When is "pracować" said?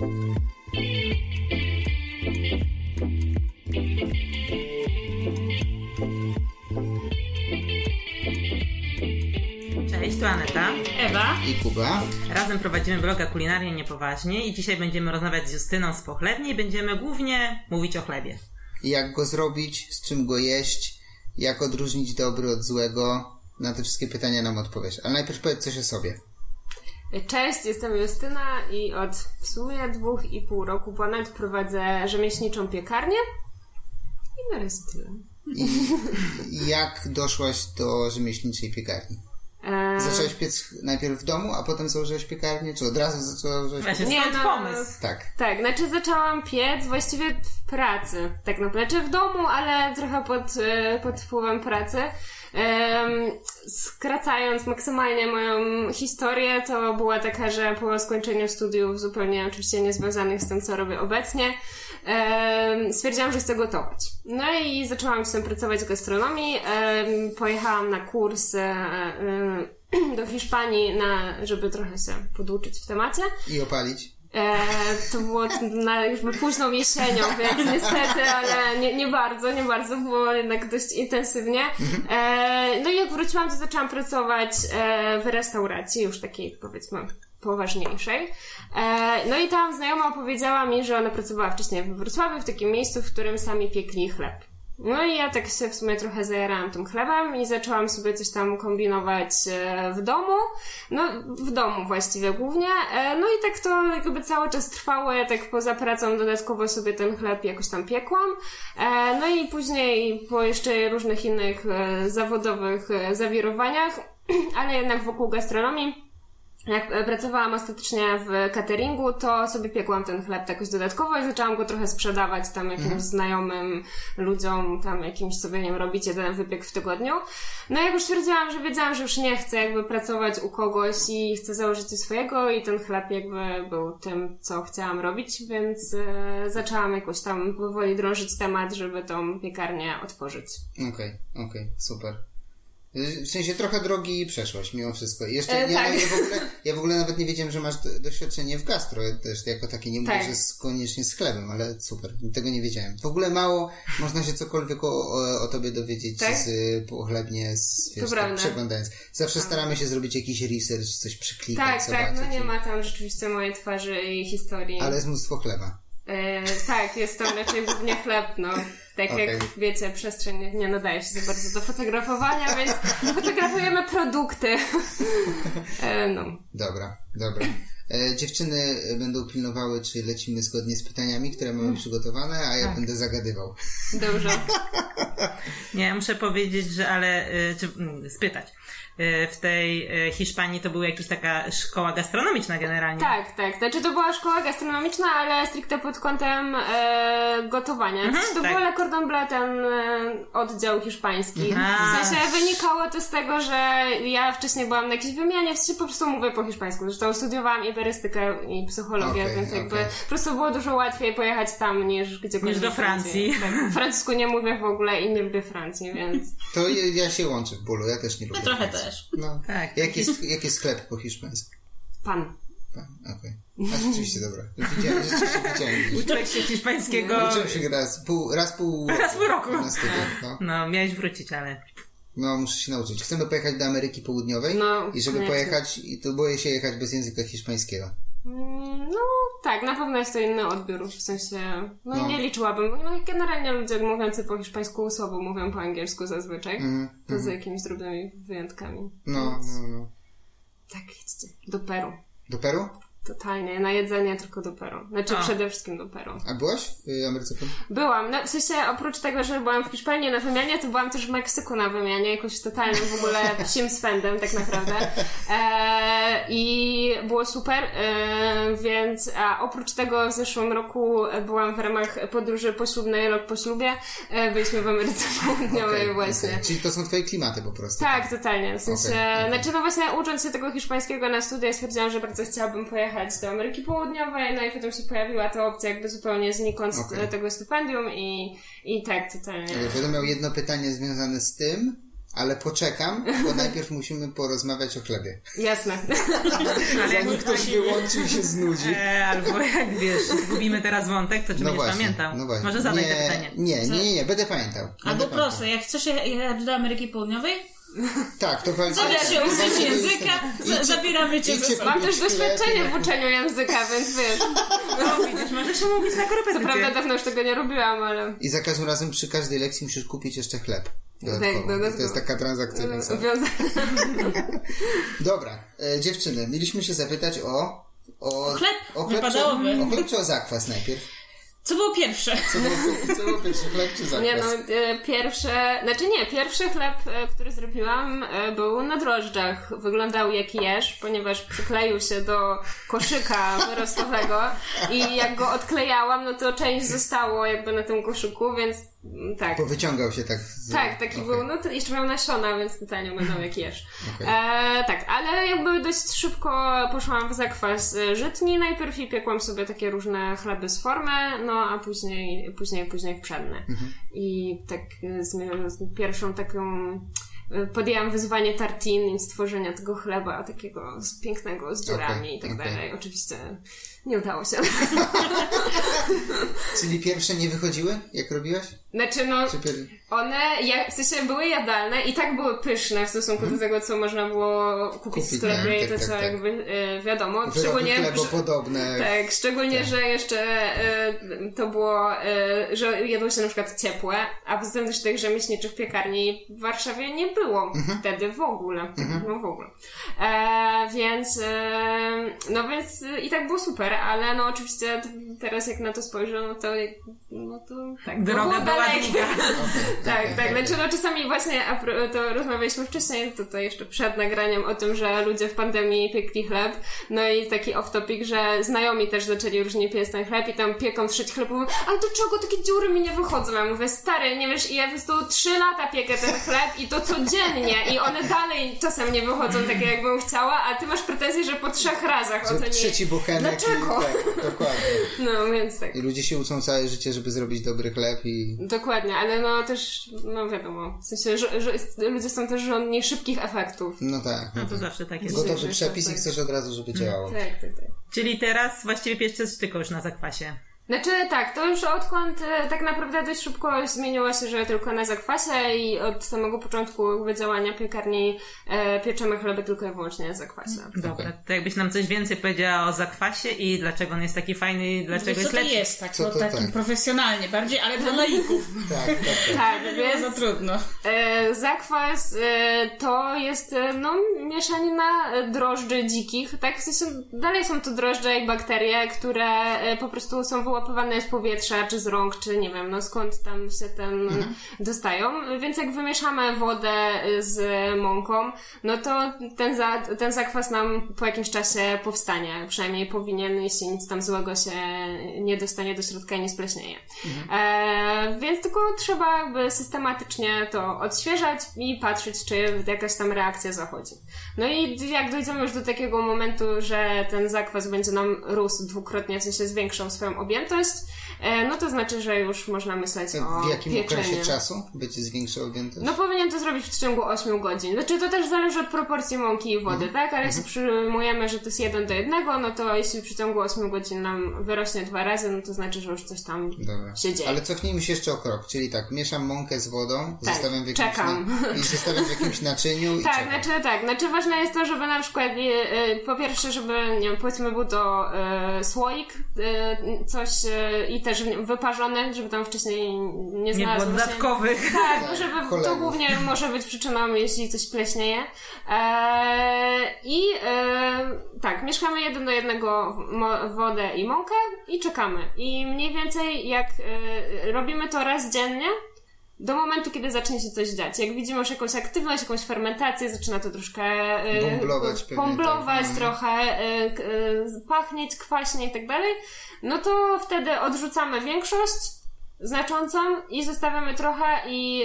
65.42-65.80, 83.88-84.50, 129.84-130.38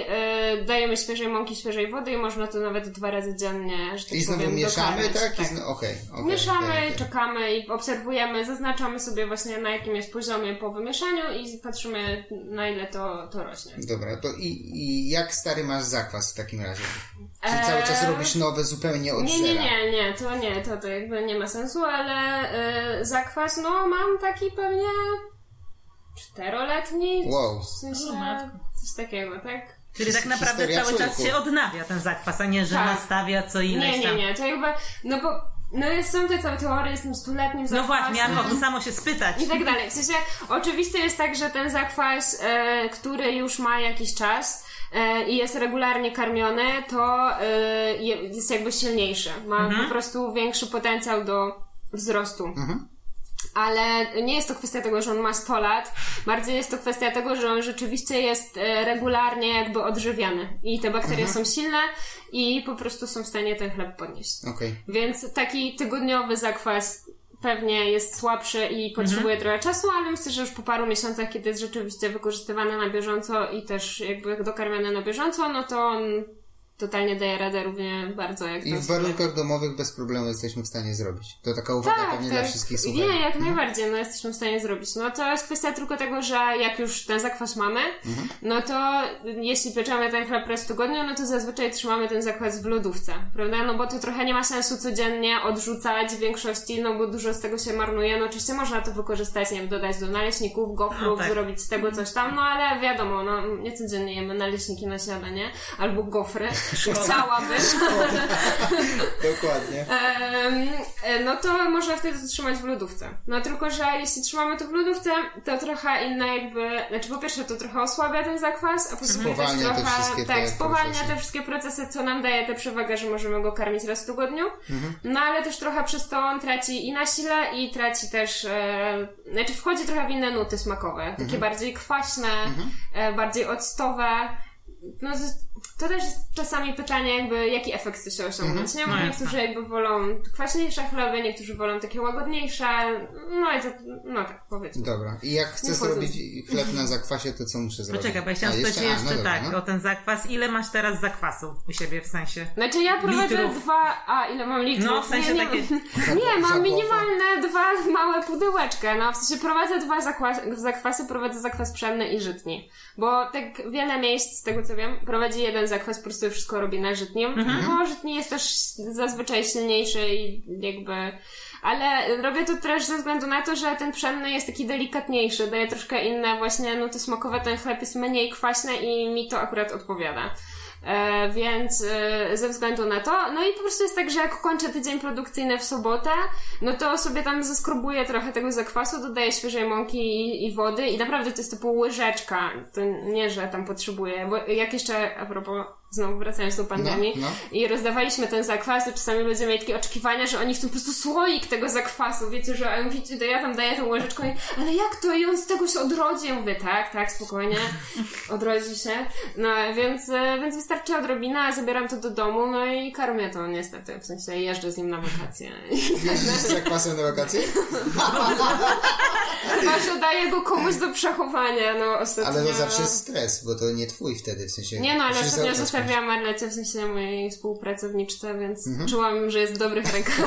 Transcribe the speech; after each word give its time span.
y, 0.60 0.64
dajemy 0.64 0.96
świeżej 0.96 1.28
mąki, 1.28 1.56
świeżej 1.56 1.90
wody 1.90 2.12
i 2.12 2.16
można 2.16 2.46
to 2.46 2.58
nawet 2.58 2.88
dwa 2.88 3.10
razy 3.10 3.36
dziennie, 3.36 3.98
że 3.98 4.04
tak 4.04 4.12
I 4.12 4.22
znowu 4.22 4.40
powiem, 4.40 4.54
mieszamy, 4.54 5.02
tak? 5.08 5.40
I 5.40 5.44
zno... 5.44 5.66
Okej, 5.66 5.94
okej, 6.12 6.24
Mieszamy, 6.24 6.68
okej, 6.68 6.84
okej. 6.86 6.98
czekamy 6.98 7.56
i 7.56 7.68
obserwujemy, 7.68 8.46
zaznaczamy 8.46 9.00
sobie 9.00 9.26
właśnie 9.26 9.58
na 9.58 9.70
jakim 9.70 9.96
jest 9.96 10.12
poziomie 10.12 10.54
po 10.54 10.70
wymieszaniu 10.70 11.22
i 11.32 11.58
patrzymy 11.58 12.24
na 12.30 12.68
ile 12.68 12.86
to, 12.86 13.28
to 13.28 13.44
rośnie. 13.44 13.72
Dobra, 13.78 14.16
to 14.16 14.28
i, 14.38 14.70
i 14.74 15.10
jak 15.10 15.34
stary 15.34 15.64
masz 15.64 15.84
zakwas 15.84 16.32
w 16.32 16.36
takim 16.36 16.60
razie? 16.60 16.82
Czy 17.42 17.52
Eee, 17.52 17.66
cały 17.66 17.82
czas 17.82 18.04
robisz 18.08 18.34
nowe 18.34 18.64
zupełnie 18.64 19.14
od 19.14 19.24
Nie, 19.24 19.40
nie, 19.40 19.54
nie, 19.54 19.90
nie, 19.90 20.14
to 20.14 20.36
nie, 20.36 20.62
to, 20.62 20.76
to 20.76 20.88
jakby 20.88 21.24
nie 21.24 21.38
ma 21.38 21.48
sensu, 21.48 21.84
ale 21.84 22.42
y, 23.00 23.04
zakwas, 23.04 23.56
no 23.56 23.88
mam 23.88 24.18
taki 24.20 24.50
pewnie 24.50 24.88
czteroletni, 26.16 27.22
Wow. 27.26 27.60
w 27.60 27.64
sensie 27.68 28.10
coś 28.80 29.04
takiego, 29.06 29.40
tak? 29.40 29.76
Czyli 29.96 30.12
tak 30.12 30.24
naprawdę 30.24 30.66
Historia 30.66 30.84
cały 30.84 30.98
czas 30.98 31.22
się 31.22 31.36
odnawia 31.36 31.84
ten 31.84 32.00
zakwas, 32.00 32.40
a 32.40 32.44
nie, 32.44 32.66
że 32.66 32.74
Tak. 32.74 32.86
nastawia 32.86 33.42
co 33.42 33.60
ileś 33.60 33.90
Nie, 33.92 33.98
nie, 33.98 34.14
nie, 34.14 34.34
to 34.34 34.46
jakby, 34.46 34.66
no 35.04 35.20
bo, 35.20 35.28
no 35.72 35.86
jest, 35.86 36.12
są 36.12 36.28
te 36.28 36.38
całe 36.42 36.56
teorie 36.56 36.96
z 36.96 37.00
tym 37.02 37.14
stuletnim 37.14 37.62
No 37.62 37.68
zakwasem. 37.68 37.86
właśnie, 37.86 38.14
miałam 38.34 38.46
o 38.46 38.50
to 38.50 38.56
samo 38.60 38.80
się 38.80 38.92
spytać. 38.92 39.42
I 39.42 39.46
tak 39.48 39.64
dalej. 39.64 39.90
W 39.90 39.92
sensie, 39.92 40.12
oczywiście 40.48 40.98
jest 40.98 41.16
tak, 41.18 41.36
że 41.36 41.50
ten 41.50 41.70
zakwas, 41.70 42.40
e, 42.42 42.88
który 42.88 43.32
już 43.32 43.58
ma 43.58 43.80
jakiś 43.80 44.14
czas 44.14 44.66
e, 44.94 45.22
i 45.28 45.36
jest 45.36 45.54
regularnie 45.54 46.12
karmiony, 46.12 46.62
to 46.88 47.30
e, 47.40 47.46
je- 47.96 48.16
jest 48.22 48.50
jakby 48.50 48.72
silniejszy. 48.72 49.30
Ma 49.46 49.70
po 49.84 49.88
prostu 49.90 50.32
większy 50.32 50.66
potencjał 50.66 51.24
do 51.24 51.62
wzrostu. 51.92 52.54
Ale 53.56 54.06
nie 54.22 54.34
jest 54.34 54.48
to 54.48 54.54
kwestia 54.54 54.80
tego, 54.80 55.02
że 55.02 55.10
on 55.10 55.18
ma 55.18 55.34
100 55.34 55.60
lat, 55.60 55.94
bardziej 56.26 56.56
jest 56.56 56.70
to 56.70 56.78
kwestia 56.78 57.10
tego, 57.10 57.36
że 57.36 57.52
on 57.52 57.62
rzeczywiście 57.62 58.20
jest 58.20 58.56
e, 58.56 58.84
regularnie 58.84 59.48
jakby 59.48 59.82
odżywiany. 59.82 60.58
I 60.62 60.80
te 60.80 60.90
bakterie 60.90 61.28
są 61.28 61.44
silne 61.44 61.78
i 62.32 62.62
po 62.66 62.76
prostu 62.76 63.06
są 63.06 63.22
w 63.22 63.26
stanie 63.26 63.56
ten 63.56 63.70
chleb 63.70 63.96
podnieść. 63.96 64.44
Okej. 64.44 64.74
Więc 64.88 65.32
taki 65.32 65.76
tygodniowy 65.76 66.36
zakwas 66.36 67.06
pewnie 67.42 67.90
jest 67.90 68.18
słabszy 68.18 68.66
i 68.66 68.92
potrzebuje 68.92 69.36
trochę 69.36 69.58
czasu, 69.58 69.88
ale 69.90 70.10
myślę, 70.10 70.32
że 70.32 70.40
już 70.40 70.50
po 70.50 70.62
paru 70.62 70.86
miesiącach, 70.86 71.30
kiedy 71.30 71.48
jest 71.48 71.60
rzeczywiście 71.60 72.08
wykorzystywany 72.08 72.78
na 72.78 72.90
bieżąco 72.90 73.50
i 73.50 73.62
też 73.62 74.00
jakby 74.00 74.44
dokarmiany 74.44 74.92
na 74.92 75.02
bieżąco, 75.02 75.48
no 75.48 75.64
to 75.64 75.86
on 75.86 76.02
totalnie 76.78 77.16
daje 77.16 77.38
radę 77.38 77.62
równie 77.64 78.12
bardzo 78.16 78.46
jak 78.46 78.66
I 78.66 78.74
w 78.76 78.86
warunkach 78.86 79.34
domowych 79.34 79.76
bez 79.76 79.92
problemu 79.92 80.26
jesteśmy 80.28 80.62
w 80.62 80.66
stanie 80.66 80.94
zrobić. 80.94 81.38
To 81.42 81.54
taka 81.54 81.74
uwaga 81.74 81.96
tak, 81.96 82.10
pewnie 82.10 82.28
tak. 82.30 82.38
dla 82.38 82.48
wszystkich 82.48 82.80
słuchaczy. 82.80 83.06
Nie, 83.08 83.20
jak 83.20 83.38
najbardziej, 83.40 83.90
no 83.90 83.96
jesteśmy 83.96 84.30
w 84.32 84.36
stanie 84.36 84.60
zrobić. 84.60 84.94
No 84.96 85.10
to 85.10 85.30
jest 85.30 85.44
kwestia 85.44 85.72
tylko 85.72 85.96
tego, 85.96 86.22
że 86.22 86.34
jak 86.36 86.78
już 86.78 87.06
ten 87.06 87.20
zakwas 87.20 87.56
mamy, 87.56 87.80
Mhm. 88.06 88.28
no 88.42 88.62
to 88.62 89.02
jeśli 89.24 89.72
pieczemy 89.72 90.10
ten 90.10 90.26
chleb 90.26 90.46
raz 90.48 90.64
w 90.64 90.66
tygodniu, 90.66 91.02
no 91.02 91.14
to 91.14 91.26
zazwyczaj 91.26 91.70
trzymamy 91.70 92.08
ten 92.08 92.22
zakwas 92.22 92.62
w 92.62 92.64
lodówce, 92.66 93.12
prawda? 93.34 93.64
No 93.64 93.74
bo 93.74 93.86
to 93.86 93.98
trochę 93.98 94.24
nie 94.24 94.34
ma 94.34 94.44
sensu 94.44 94.76
codziennie 94.78 95.42
odrzucać 95.42 96.12
w 96.12 96.18
większości, 96.18 96.82
no 96.82 96.94
bo 96.94 97.06
dużo 97.06 97.34
z 97.34 97.40
tego 97.40 97.58
się 97.58 97.72
marnuje. 97.72 98.20
No 98.20 98.26
oczywiście 98.26 98.54
można 98.54 98.80
to 98.80 98.92
wykorzystać, 98.92 99.50
nie 99.50 99.58
wiem, 99.60 99.68
dodać 99.68 99.98
do 99.98 100.06
naleśników, 100.06 100.76
gofrów, 100.76 101.00
No 101.02 101.16
tak. 101.16 101.30
zrobić 101.32 101.60
z 101.60 101.68
tego 101.68 101.92
coś 101.92 102.12
tam, 102.12 102.34
no 102.34 102.42
ale 102.42 102.80
wiadomo, 102.80 103.22
no 103.22 103.46
nie 103.56 103.72
codziennie 103.72 104.14
jemy 104.14 104.34
naleśniki 104.34 104.86
na 104.86 104.98
śniadanie, 104.98 105.50
albo 105.78 106.02
gofry. 106.02 106.48
Chciałabym. 106.72 107.58
Dokładnie. 109.32 109.86
E, 111.04 111.20
no 111.24 111.36
to 111.36 111.70
można 111.70 111.96
wtedy 111.96 112.18
to 112.18 112.26
trzymać 112.28 112.56
w 112.58 112.64
lodówce. 112.64 113.08
No 113.26 113.40
tylko, 113.40 113.70
że 113.70 113.84
jeśli 114.00 114.22
trzymamy 114.22 114.56
to 114.56 114.64
w 114.64 114.72
lodówce, 114.72 115.10
to 115.44 115.58
trochę 115.58 116.04
inne 116.06 116.36
jakby, 116.36 116.80
znaczy 116.90 117.08
po 117.08 117.18
pierwsze 117.18 117.44
to 117.44 117.56
trochę 117.56 117.82
osłabia 117.82 118.24
ten 118.24 118.38
zakwas, 118.38 118.92
a 118.92 118.96
po 118.96 119.04
drugie 119.06 119.34
też 119.34 119.50
te 119.50 119.58
trochę, 119.74 119.84
wszystkie 120.02 120.24
tak, 120.26 120.36
te 120.36 120.48
spowalnia 120.48 120.82
procesy. 120.84 121.08
te 121.08 121.16
wszystkie 121.16 121.42
procesy, 121.42 121.86
co 121.90 122.02
nam 122.02 122.22
daje 122.22 122.46
tę 122.46 122.54
przewagę, 122.54 122.96
że 122.96 123.10
możemy 123.10 123.42
go 123.42 123.52
karmić 123.52 123.84
raz 123.84 124.02
w 124.02 124.06
tygodniu. 124.06 124.44
Mhm. 124.70 124.94
No 125.04 125.20
ale 125.20 125.42
też 125.42 125.56
trochę 125.58 125.84
przez 125.84 126.08
to 126.08 126.18
on 126.18 126.40
traci 126.40 126.88
i 126.88 126.92
na 126.92 127.06
sile 127.06 127.54
i 127.54 127.70
traci 127.70 128.10
też, 128.10 128.44
e, 128.44 129.08
znaczy 129.32 129.54
wchodzi 129.54 129.84
trochę 129.84 130.06
w 130.06 130.10
inne 130.10 130.30
nuty 130.30 130.58
smakowe, 130.58 131.04
takie 131.10 131.22
Mhm. 131.22 131.40
bardziej 131.40 131.74
kwaśne, 131.74 132.28
e, 132.94 133.12
bardziej 133.12 133.46
octowe. 133.46 134.06
No 135.02 135.10
to, 135.12 135.18
to 135.78 135.88
też 135.88 136.04
jest 136.04 136.16
czasami 136.34 136.74
pytanie 136.74 137.16
jakby, 137.18 137.48
jaki 137.48 137.74
efekt 137.74 137.98
chce 137.98 138.10
się 138.10 138.26
osiągnąć, 138.26 138.74
nie? 138.74 138.86
Bo 138.86 138.94
No 138.94 139.04
niektórzy 139.06 139.36
jakby 139.36 139.62
wolą 139.62 140.22
kwaśniejsze 140.34 140.82
chleby, 140.88 141.22
niektórzy 141.22 141.54
wolą 141.54 141.80
takie 141.80 142.00
łagodniejsze, 142.02 142.66
no 143.30 143.52
i 143.52 143.60
to, 143.62 143.68
no 144.04 144.24
tak 144.24 144.42
powiedzmy. 144.50 144.82
Dobra. 144.82 145.16
I 145.22 145.32
jak 145.32 145.48
chcę 145.48 145.68
Nie 145.68 145.74
zrobić 145.74 146.12
chleb 146.50 146.74
na 146.74 146.86
zakwasie, 146.86 147.32
to 147.32 147.44
co 147.44 147.58
muszę 147.58 147.84
zrobić? 147.84 148.02
Poczekaj, 148.02 148.22
bo 148.22 148.30
ja 148.30 148.36
chciałam 148.36 148.56
spytać 148.56 148.76
jeszcze, 148.76 148.96
A, 149.00 149.02
no 149.04 149.10
dobra, 149.16 149.32
tak, 149.32 149.52
no. 149.52 149.58
o 149.58 149.62
ten 149.62 149.80
zakwas. 149.80 150.30
Ile 150.30 150.48
masz 150.48 150.70
teraz 150.70 151.00
zakwasu 151.00 151.54
u 151.68 151.72
siebie 151.72 152.00
w 152.02 152.06
sensie? 152.06 152.46
Znaczy 152.54 152.82
ja 152.82 153.00
prowadzę 153.00 153.36
Litrów. 153.36 153.62
dwa, 153.62 154.04
a 154.06 154.26
ile 154.26 154.46
mam 154.46 154.62
litrów? 154.62 154.90
No, 154.90 155.02
w 155.02 155.06
sensie 155.06 155.34
nie, 155.34 155.40
nie, 155.44 155.46
takie- 155.46 155.74
nie, 156.24 156.40
mam 156.40 156.62
minimalne 156.62 157.48
dwa 157.48 157.64
małe 157.92 158.22
pudełeczka, 158.22 158.94
no 158.94 159.12
w 159.12 159.16
sensie 159.16 159.42
prowadzę 159.42 159.78
dwa 159.78 160.00
zakwas, 160.00 160.38
zakwasy, 160.56 161.06
prowadzę 161.06 161.40
zakwas 161.40 161.72
pszenny 161.72 162.08
i 162.08 162.20
żytni, 162.20 162.70
bo 162.98 163.26
tak 163.30 163.70
wiele 163.70 164.00
miejsc, 164.00 164.38
z 164.38 164.42
tego 164.42 164.62
co 164.62 164.76
wiem, 164.76 164.96
prowadzi 165.06 165.42
jeden 165.42 165.65
zakwas, 165.68 165.98
po 165.98 166.04
prostu 166.04 166.30
wszystko 166.30 166.60
robi 166.60 166.80
na 166.80 166.94
żytnim, 166.94 167.34
no 167.68 167.86
żytni 167.86 168.14
jest 168.14 168.30
też 168.30 168.42
zazwyczaj 168.92 169.44
silniejszy 169.44 170.08
i 170.08 170.42
jakby, 170.60 171.18
ale 171.62 172.16
robię 172.22 172.44
to 172.44 172.56
też 172.56 172.84
ze 172.84 172.96
względu 172.96 173.26
na 173.26 173.42
to, 173.42 173.56
że 173.56 173.76
ten 173.76 173.92
pszenny 173.92 174.30
jest 174.30 174.46
taki 174.46 174.66
delikatniejszy, 174.66 175.46
daje 175.46 175.68
troszkę 175.68 176.04
inne 176.04 176.38
właśnie 176.38 176.74
nuty 176.74 176.98
smakowe, 176.98 177.40
ten 177.40 177.56
chleb 177.56 177.80
jest 177.80 177.96
mniej 177.96 178.30
kwaśny 178.30 178.76
i 178.76 179.10
mi 179.10 179.28
to 179.28 179.40
akurat 179.40 179.72
odpowiada. 179.72 180.34
E, 180.86 181.28
więc 181.30 181.84
e, 181.90 182.36
ze 182.36 182.48
względu 182.48 182.86
na 182.86 183.00
to, 183.00 183.32
no 183.32 183.44
i 183.44 183.52
po 183.52 183.60
prostu 183.60 183.82
jest 183.82 183.96
tak, 183.96 184.10
że 184.10 184.20
jak 184.20 184.40
kończę 184.40 184.68
tydzień 184.68 185.00
produkcyjny 185.00 185.58
w 185.58 185.64
sobotę, 185.64 186.10
no 186.62 186.72
to 186.72 186.98
sobie 186.98 187.22
tam 187.22 187.44
zeskrobuję 187.44 188.04
trochę 188.04 188.32
tego 188.32 188.52
zakwasu, 188.52 189.00
dodaję 189.00 189.32
świeżej 189.32 189.68
mąki 189.68 189.98
i, 189.98 190.46
i 190.46 190.54
wody. 190.54 190.86
I 190.86 190.98
naprawdę 190.98 191.32
to 191.32 191.38
jest 191.38 191.50
typu 191.50 191.78
łyżeczka, 191.78 192.50
to 192.74 192.80
nie, 193.04 193.30
że 193.30 193.48
tam 193.48 193.64
potrzebuję, 193.64 194.26
bo 194.30 194.36
jak 194.36 194.72
jeszcze, 194.72 195.16
a 195.16 195.26
propos, 195.26 195.66
znowu 195.96 196.18
wracając 196.18 196.56
do 196.56 196.64
pandemii, 196.64 197.12
No, 197.16 197.26
no. 197.26 197.32
i 197.52 197.68
rozdawaliśmy 197.68 198.26
ten 198.26 198.44
zakwas, 198.44 198.84
to 198.84 198.92
czasami 198.92 199.24
ludzie 199.24 199.46
mieli 199.46 199.58
takie 199.58 199.76
oczekiwania, 199.76 200.26
że 200.26 200.40
oni 200.40 200.54
chcą 200.54 200.68
po 200.68 200.72
prostu 200.72 200.92
słoik 200.92 201.46
tego 201.46 201.68
zakwasu, 201.68 202.30
wiecie, 202.30 202.54
że 202.56 202.70
a 202.70 202.76
ja 202.76 202.82
mówię, 202.82 203.00
to 203.18 203.24
ja 203.24 203.38
tam 203.42 203.56
daję 203.56 203.76
tą 203.76 203.88
łyżeczką 203.88 204.22
i, 204.24 204.34
ale 204.60 204.74
jak 204.74 204.96
to? 205.02 205.14
I 205.14 205.24
on 205.26 205.38
z 205.38 205.46
tego 205.46 205.68
się 205.68 205.80
odrodzi. 205.80 206.28
Ja 206.28 206.34
mówię, 206.34 206.54
tak, 206.54 206.92
tak, 206.92 207.12
spokojnie, 207.12 207.56
odrodzi 208.34 208.76
się. 208.78 208.90
No, 209.36 209.48
więc, 209.76 210.02
więc 210.42 210.56
wystarczy 210.56 210.96
odrobina, 210.96 211.52
zabieram 211.52 211.88
to 211.88 211.96
do 211.96 212.10
domu, 212.10 212.46
no 212.46 212.66
i 212.66 212.92
karmię 212.92 213.30
to 213.30 213.46
niestety, 213.46 213.98
w 214.00 214.06
sensie 214.06 214.36
jeżdżę 214.36 214.72
z 214.72 214.76
nim 214.76 214.90
na 214.90 215.00
wakacje. 215.00 215.52
Jeździsz 215.70 216.30
z 216.30 216.48
zakwasem 216.48 216.96
na 216.96 217.02
wakacje? 217.02 217.40
Chyba, 219.60 219.78
że 219.78 220.00
daję 220.00 220.30
go 220.30 220.42
komuś 220.42 220.74
do 220.74 220.92
przechowania, 220.92 221.74
no 221.78 221.98
ostatnio. 221.98 222.30
Ale 222.40 222.44
to 222.52 222.58
zawsze 222.58 222.82
jest 222.82 222.96
stres, 222.96 223.44
bo 223.44 223.54
to 223.54 223.70
nie 223.70 223.86
twój 223.86 224.18
wtedy, 224.18 224.46
w 224.46 224.50
sensie... 224.50 224.80
Nie 224.80 224.98
no, 224.98 225.04
ale 225.04 225.20
ostatnio 225.20 225.54
zaufać 225.54 225.70
zostawiłam 225.86 226.16
Marlecie, 226.16 226.48
w 226.48 226.52
sensie 226.52 226.86
mojej 226.86 227.30
współpracowniczce, 227.30 228.38
więc 228.38 228.66
Mhm. 228.66 228.88
czułam, 228.88 229.30
że 229.30 229.38
jest 229.38 229.54
w 229.54 229.58
dobrych 229.58 229.92
rękach. 229.92 230.20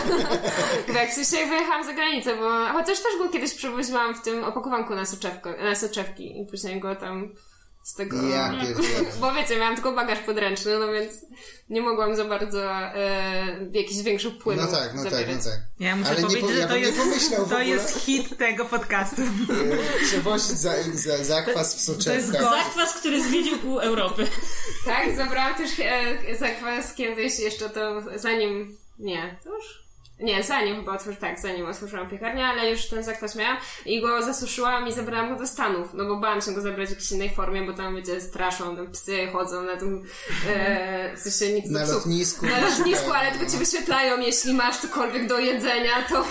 Jak 0.95 1.09
w 1.09 1.13
sensie 1.13 1.47
wyjechałam 1.47 1.83
za 1.83 1.93
granicę, 1.93 2.35
bo 2.35 2.49
chociaż 2.73 2.99
też 2.99 3.17
go 3.19 3.29
kiedyś 3.29 3.53
przewoziłam 3.53 4.15
w 4.15 4.21
tym 4.21 4.43
opakowanku 4.43 4.95
na, 4.95 5.05
soczewko, 5.05 5.49
na 5.63 5.75
soczewki 5.75 6.41
i 6.41 6.45
później 6.45 6.79
go 6.79 6.95
tam 6.95 7.33
z 7.89 7.93
tego... 7.93 8.29
Ja. 8.29 8.53
Bo 9.21 9.33
wiecie, 9.33 9.57
miałam 9.57 9.75
tylko 9.75 9.91
bagaż 9.91 10.19
podręczny, 10.19 10.79
no 10.79 10.91
więc 10.91 11.13
nie 11.69 11.81
mogłam 11.81 12.15
za 12.15 12.25
bardzo 12.25 12.71
e, 12.71 13.69
jakichś 13.73 14.01
większych 14.01 14.37
płynów 14.37 14.65
No 14.65 14.77
tak, 14.77 14.95
no 14.95 15.03
tak, 15.03 15.11
zabierać. 15.13 15.35
no 15.45 15.51
tak. 15.51 15.59
Ja 15.79 15.95
muszę 15.95 16.09
Ale 16.09 16.19
nie 16.21 16.27
powiedzieć, 16.27 16.41
po- 16.41 16.61
że 16.61 16.67
to 16.67 16.73
nie 16.75 16.79
jest, 16.79 17.49
to 17.49 17.61
jest 17.61 17.97
hit 17.99 18.37
tego 18.37 18.65
podcastu. 18.65 19.21
E, 19.21 20.03
Przewozić 20.05 20.45
za, 20.47 20.73
za, 20.93 21.23
zakwas 21.23 21.75
w 21.75 21.81
soczewkach. 21.81 22.41
Zakwas, 22.41 22.93
który 22.93 23.23
zwiedził 23.23 23.57
pół 23.57 23.79
Europy. 23.79 24.27
Tak, 24.85 25.15
zabrałam 25.15 25.55
też 25.55 25.69
e, 25.79 26.35
zakwas 26.39 26.93
kiedyś, 26.93 27.39
jeszcze 27.39 27.69
to 27.69 28.01
zanim... 28.15 28.77
Nie, 28.99 29.37
to 29.43 29.55
już... 29.55 29.88
Nie, 30.19 30.43
zanim 30.43 30.75
chyba 30.75 30.91
otworzyłam, 30.93 31.17
tak, 31.21 31.39
zanim 31.39 31.65
otworzyłam 31.65 32.09
piekarnię, 32.09 32.45
ale 32.47 32.71
już 32.71 32.87
ten 32.87 33.03
zakwas 33.03 33.35
miałam 33.35 33.57
i 33.85 34.01
go 34.01 34.23
zasuszyłam 34.23 34.87
i 34.87 34.93
zabrałam 34.93 35.29
go 35.33 35.39
do 35.41 35.47
Stanów, 35.47 35.87
no 35.93 36.05
bo 36.05 36.15
bałam 36.17 36.41
się 36.41 36.51
go 36.51 36.61
zabrać 36.61 36.87
w 36.87 36.91
jakiejś 36.91 37.11
innej 37.11 37.35
formie, 37.35 37.61
bo 37.61 37.73
tam, 37.73 37.95
wiecie, 37.95 38.21
straszą, 38.21 38.75
tam 38.75 38.91
psy 38.91 39.27
chodzą 39.33 39.61
na 39.63 39.77
tym, 39.77 40.03
e, 40.49 41.15
w 41.15 41.19
sensie 41.19 41.53
nic 41.53 41.69
Na 41.71 41.85
lotnisku. 41.85 42.45
Na 42.45 42.59
lotnisku, 42.59 43.11
ale 43.13 43.31
No. 43.31 43.37
tylko 43.37 43.51
ci 43.51 43.57
wyświetlają, 43.57 44.19
jeśli 44.19 44.53
masz 44.53 44.77
cokolwiek 44.77 45.27
do 45.27 45.39
jedzenia, 45.39 46.01
to 46.09 46.25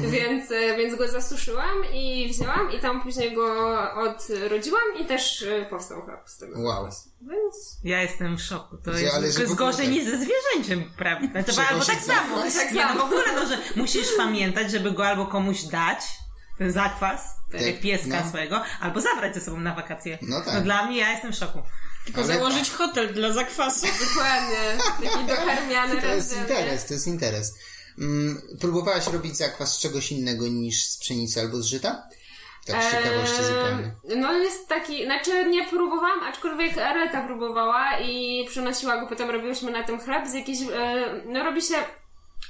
więc, 0.00 0.50
e, 0.50 0.76
więc 0.76 0.94
go 0.98 1.08
zasuszyłam 1.08 1.76
i 1.94 2.28
wzięłam 2.32 2.72
i 2.72 2.78
tam 2.80 3.02
później 3.02 3.34
go 3.34 3.76
odrodziłam 3.94 4.82
i 5.00 5.04
też 5.04 5.42
e, 5.42 5.64
powstał 5.70 6.02
chleb 6.02 6.20
z 6.26 6.38
tego 6.38 6.60
Wow. 6.60 6.88
Więc 7.20 7.76
Ja 7.84 8.02
jestem 8.02 8.36
w 8.36 8.42
szoku. 8.42 8.76
To 8.84 8.90
jest, 8.90 9.14
ale 9.14 9.32
to 9.32 9.40
jest 9.40 9.54
gorzej 9.54 9.88
niż 9.88 10.04
ze 10.04 10.18
zwierzęciem, 10.18 10.90
prawda? 10.98 11.42
To, 11.42 11.62
albo 11.70 11.84
tak 11.84 12.00
samo. 12.00 12.36
Tak 12.54 12.72
Nie, 12.72 12.82
no 12.82 12.88
samo. 12.88 13.05
Ogóle, 13.06 13.32
no, 13.34 13.46
że 13.48 13.58
musisz 13.76 14.06
pamiętać, 14.16 14.70
żeby 14.70 14.90
go 14.90 15.06
albo 15.06 15.26
komuś 15.26 15.62
dać, 15.62 15.98
ten 16.58 16.72
zakwas, 16.72 17.20
tak 17.52 17.80
pieska 17.80 18.20
no. 18.22 18.28
swojego, 18.28 18.62
albo 18.80 19.00
zabrać 19.00 19.34
ze 19.34 19.40
sobą 19.40 19.60
na 19.60 19.74
wakacje. 19.74 20.18
No 20.22 20.40
tak. 20.40 20.54
No 20.54 20.60
dla 20.60 20.86
mnie 20.86 20.98
ja 20.98 21.12
jestem 21.12 21.32
w 21.32 21.36
szoku. 21.36 21.62
Tylko 22.04 22.20
Ale- 22.22 22.34
założyć 22.34 22.70
hotel 22.70 23.14
dla 23.14 23.32
zakwasu. 23.32 23.86
Dokładnie. 23.86 24.78
Taki 25.10 25.24
dokarmiany 25.26 26.00
To 26.00 26.06
jest 26.06 26.32
rozdział, 26.32 26.36
nie? 26.36 26.42
interes, 26.62 26.86
to 26.86 26.94
jest 26.94 27.06
interes. 27.06 27.54
Mm, 27.98 28.42
próbowałaś 28.60 29.06
robić 29.06 29.36
zakwas 29.36 29.74
z 29.74 29.78
czegoś 29.78 30.12
innego 30.12 30.48
niż 30.48 30.84
z 30.84 30.98
pszenicy 30.98 31.40
albo 31.40 31.56
z 31.62 31.66
żyta? 31.66 32.08
Tak 32.66 32.82
z 32.84 32.90
ciekawości 32.90 33.36
zupełnie. 33.44 33.84
Eee, 34.10 34.18
No 34.18 34.32
jest 34.32 34.68
taki, 34.68 35.04
znaczy 35.04 35.50
nie 35.50 35.68
próbowałam, 35.68 36.20
aczkolwiek 36.22 36.78
Arleta 36.78 37.26
próbowała 37.26 37.98
i 37.98 38.44
przynosiła 38.48 39.00
go, 39.00 39.06
potem 39.06 39.30
robiłyśmy 39.30 39.70
na 39.70 39.82
tym 39.82 40.00
chleb 40.00 40.28
z 40.28 40.34
jakiejś, 40.34 40.58
e, 40.62 41.04
no 41.26 41.44
robi 41.44 41.62
się 41.62 41.74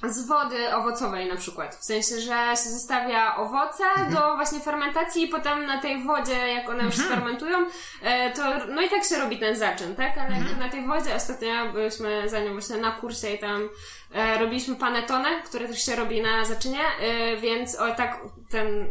z 0.03 0.27
wody 0.27 0.75
owocowej 0.75 1.29
na 1.29 1.37
przykład. 1.37 1.77
W 1.77 1.85
sensie, 1.85 2.21
że 2.21 2.57
się 2.65 2.71
zostawia 2.71 3.37
owoce 3.37 3.85
do 4.11 4.37
właśnie 4.37 4.61
fermentacji 4.61 5.25
i 5.25 5.29
potem 5.29 5.67
na 5.67 5.81
tej 5.81 6.05
wodzie, 6.05 6.53
jak 6.53 6.69
one 6.69 6.85
już 6.85 6.95
sfermentują, 6.95 7.59
e, 8.03 8.31
to 8.31 8.43
no 8.69 8.83
i 8.83 8.91
tak 8.91 9.05
się 9.05 9.19
robi 9.19 9.39
ten 9.39 9.57
zaczyn, 9.57 9.97
tak? 9.97 10.19
Ale 10.19 10.37
jakby 10.37 10.57
na 10.57 10.69
tej 10.69 10.87
wodzie 10.87 11.15
ostatnio 11.15 11.73
byliśmy 11.73 12.29
za 12.29 12.41
nią 12.41 12.53
właśnie 12.53 12.77
na 12.77 12.91
kursie 12.91 13.31
i 13.31 13.39
tam 13.39 13.69
robiliśmy 14.41 14.77
panetone, 14.77 15.43
które 15.43 15.69
też 15.69 15.83
się 15.85 15.97
robi 15.97 16.23
na 16.23 16.45
zaczynie, 16.45 16.81
e, 17.01 17.37
więc 17.37 17.75
o 17.75 17.95
tak 17.95 18.21
ten 18.51 18.87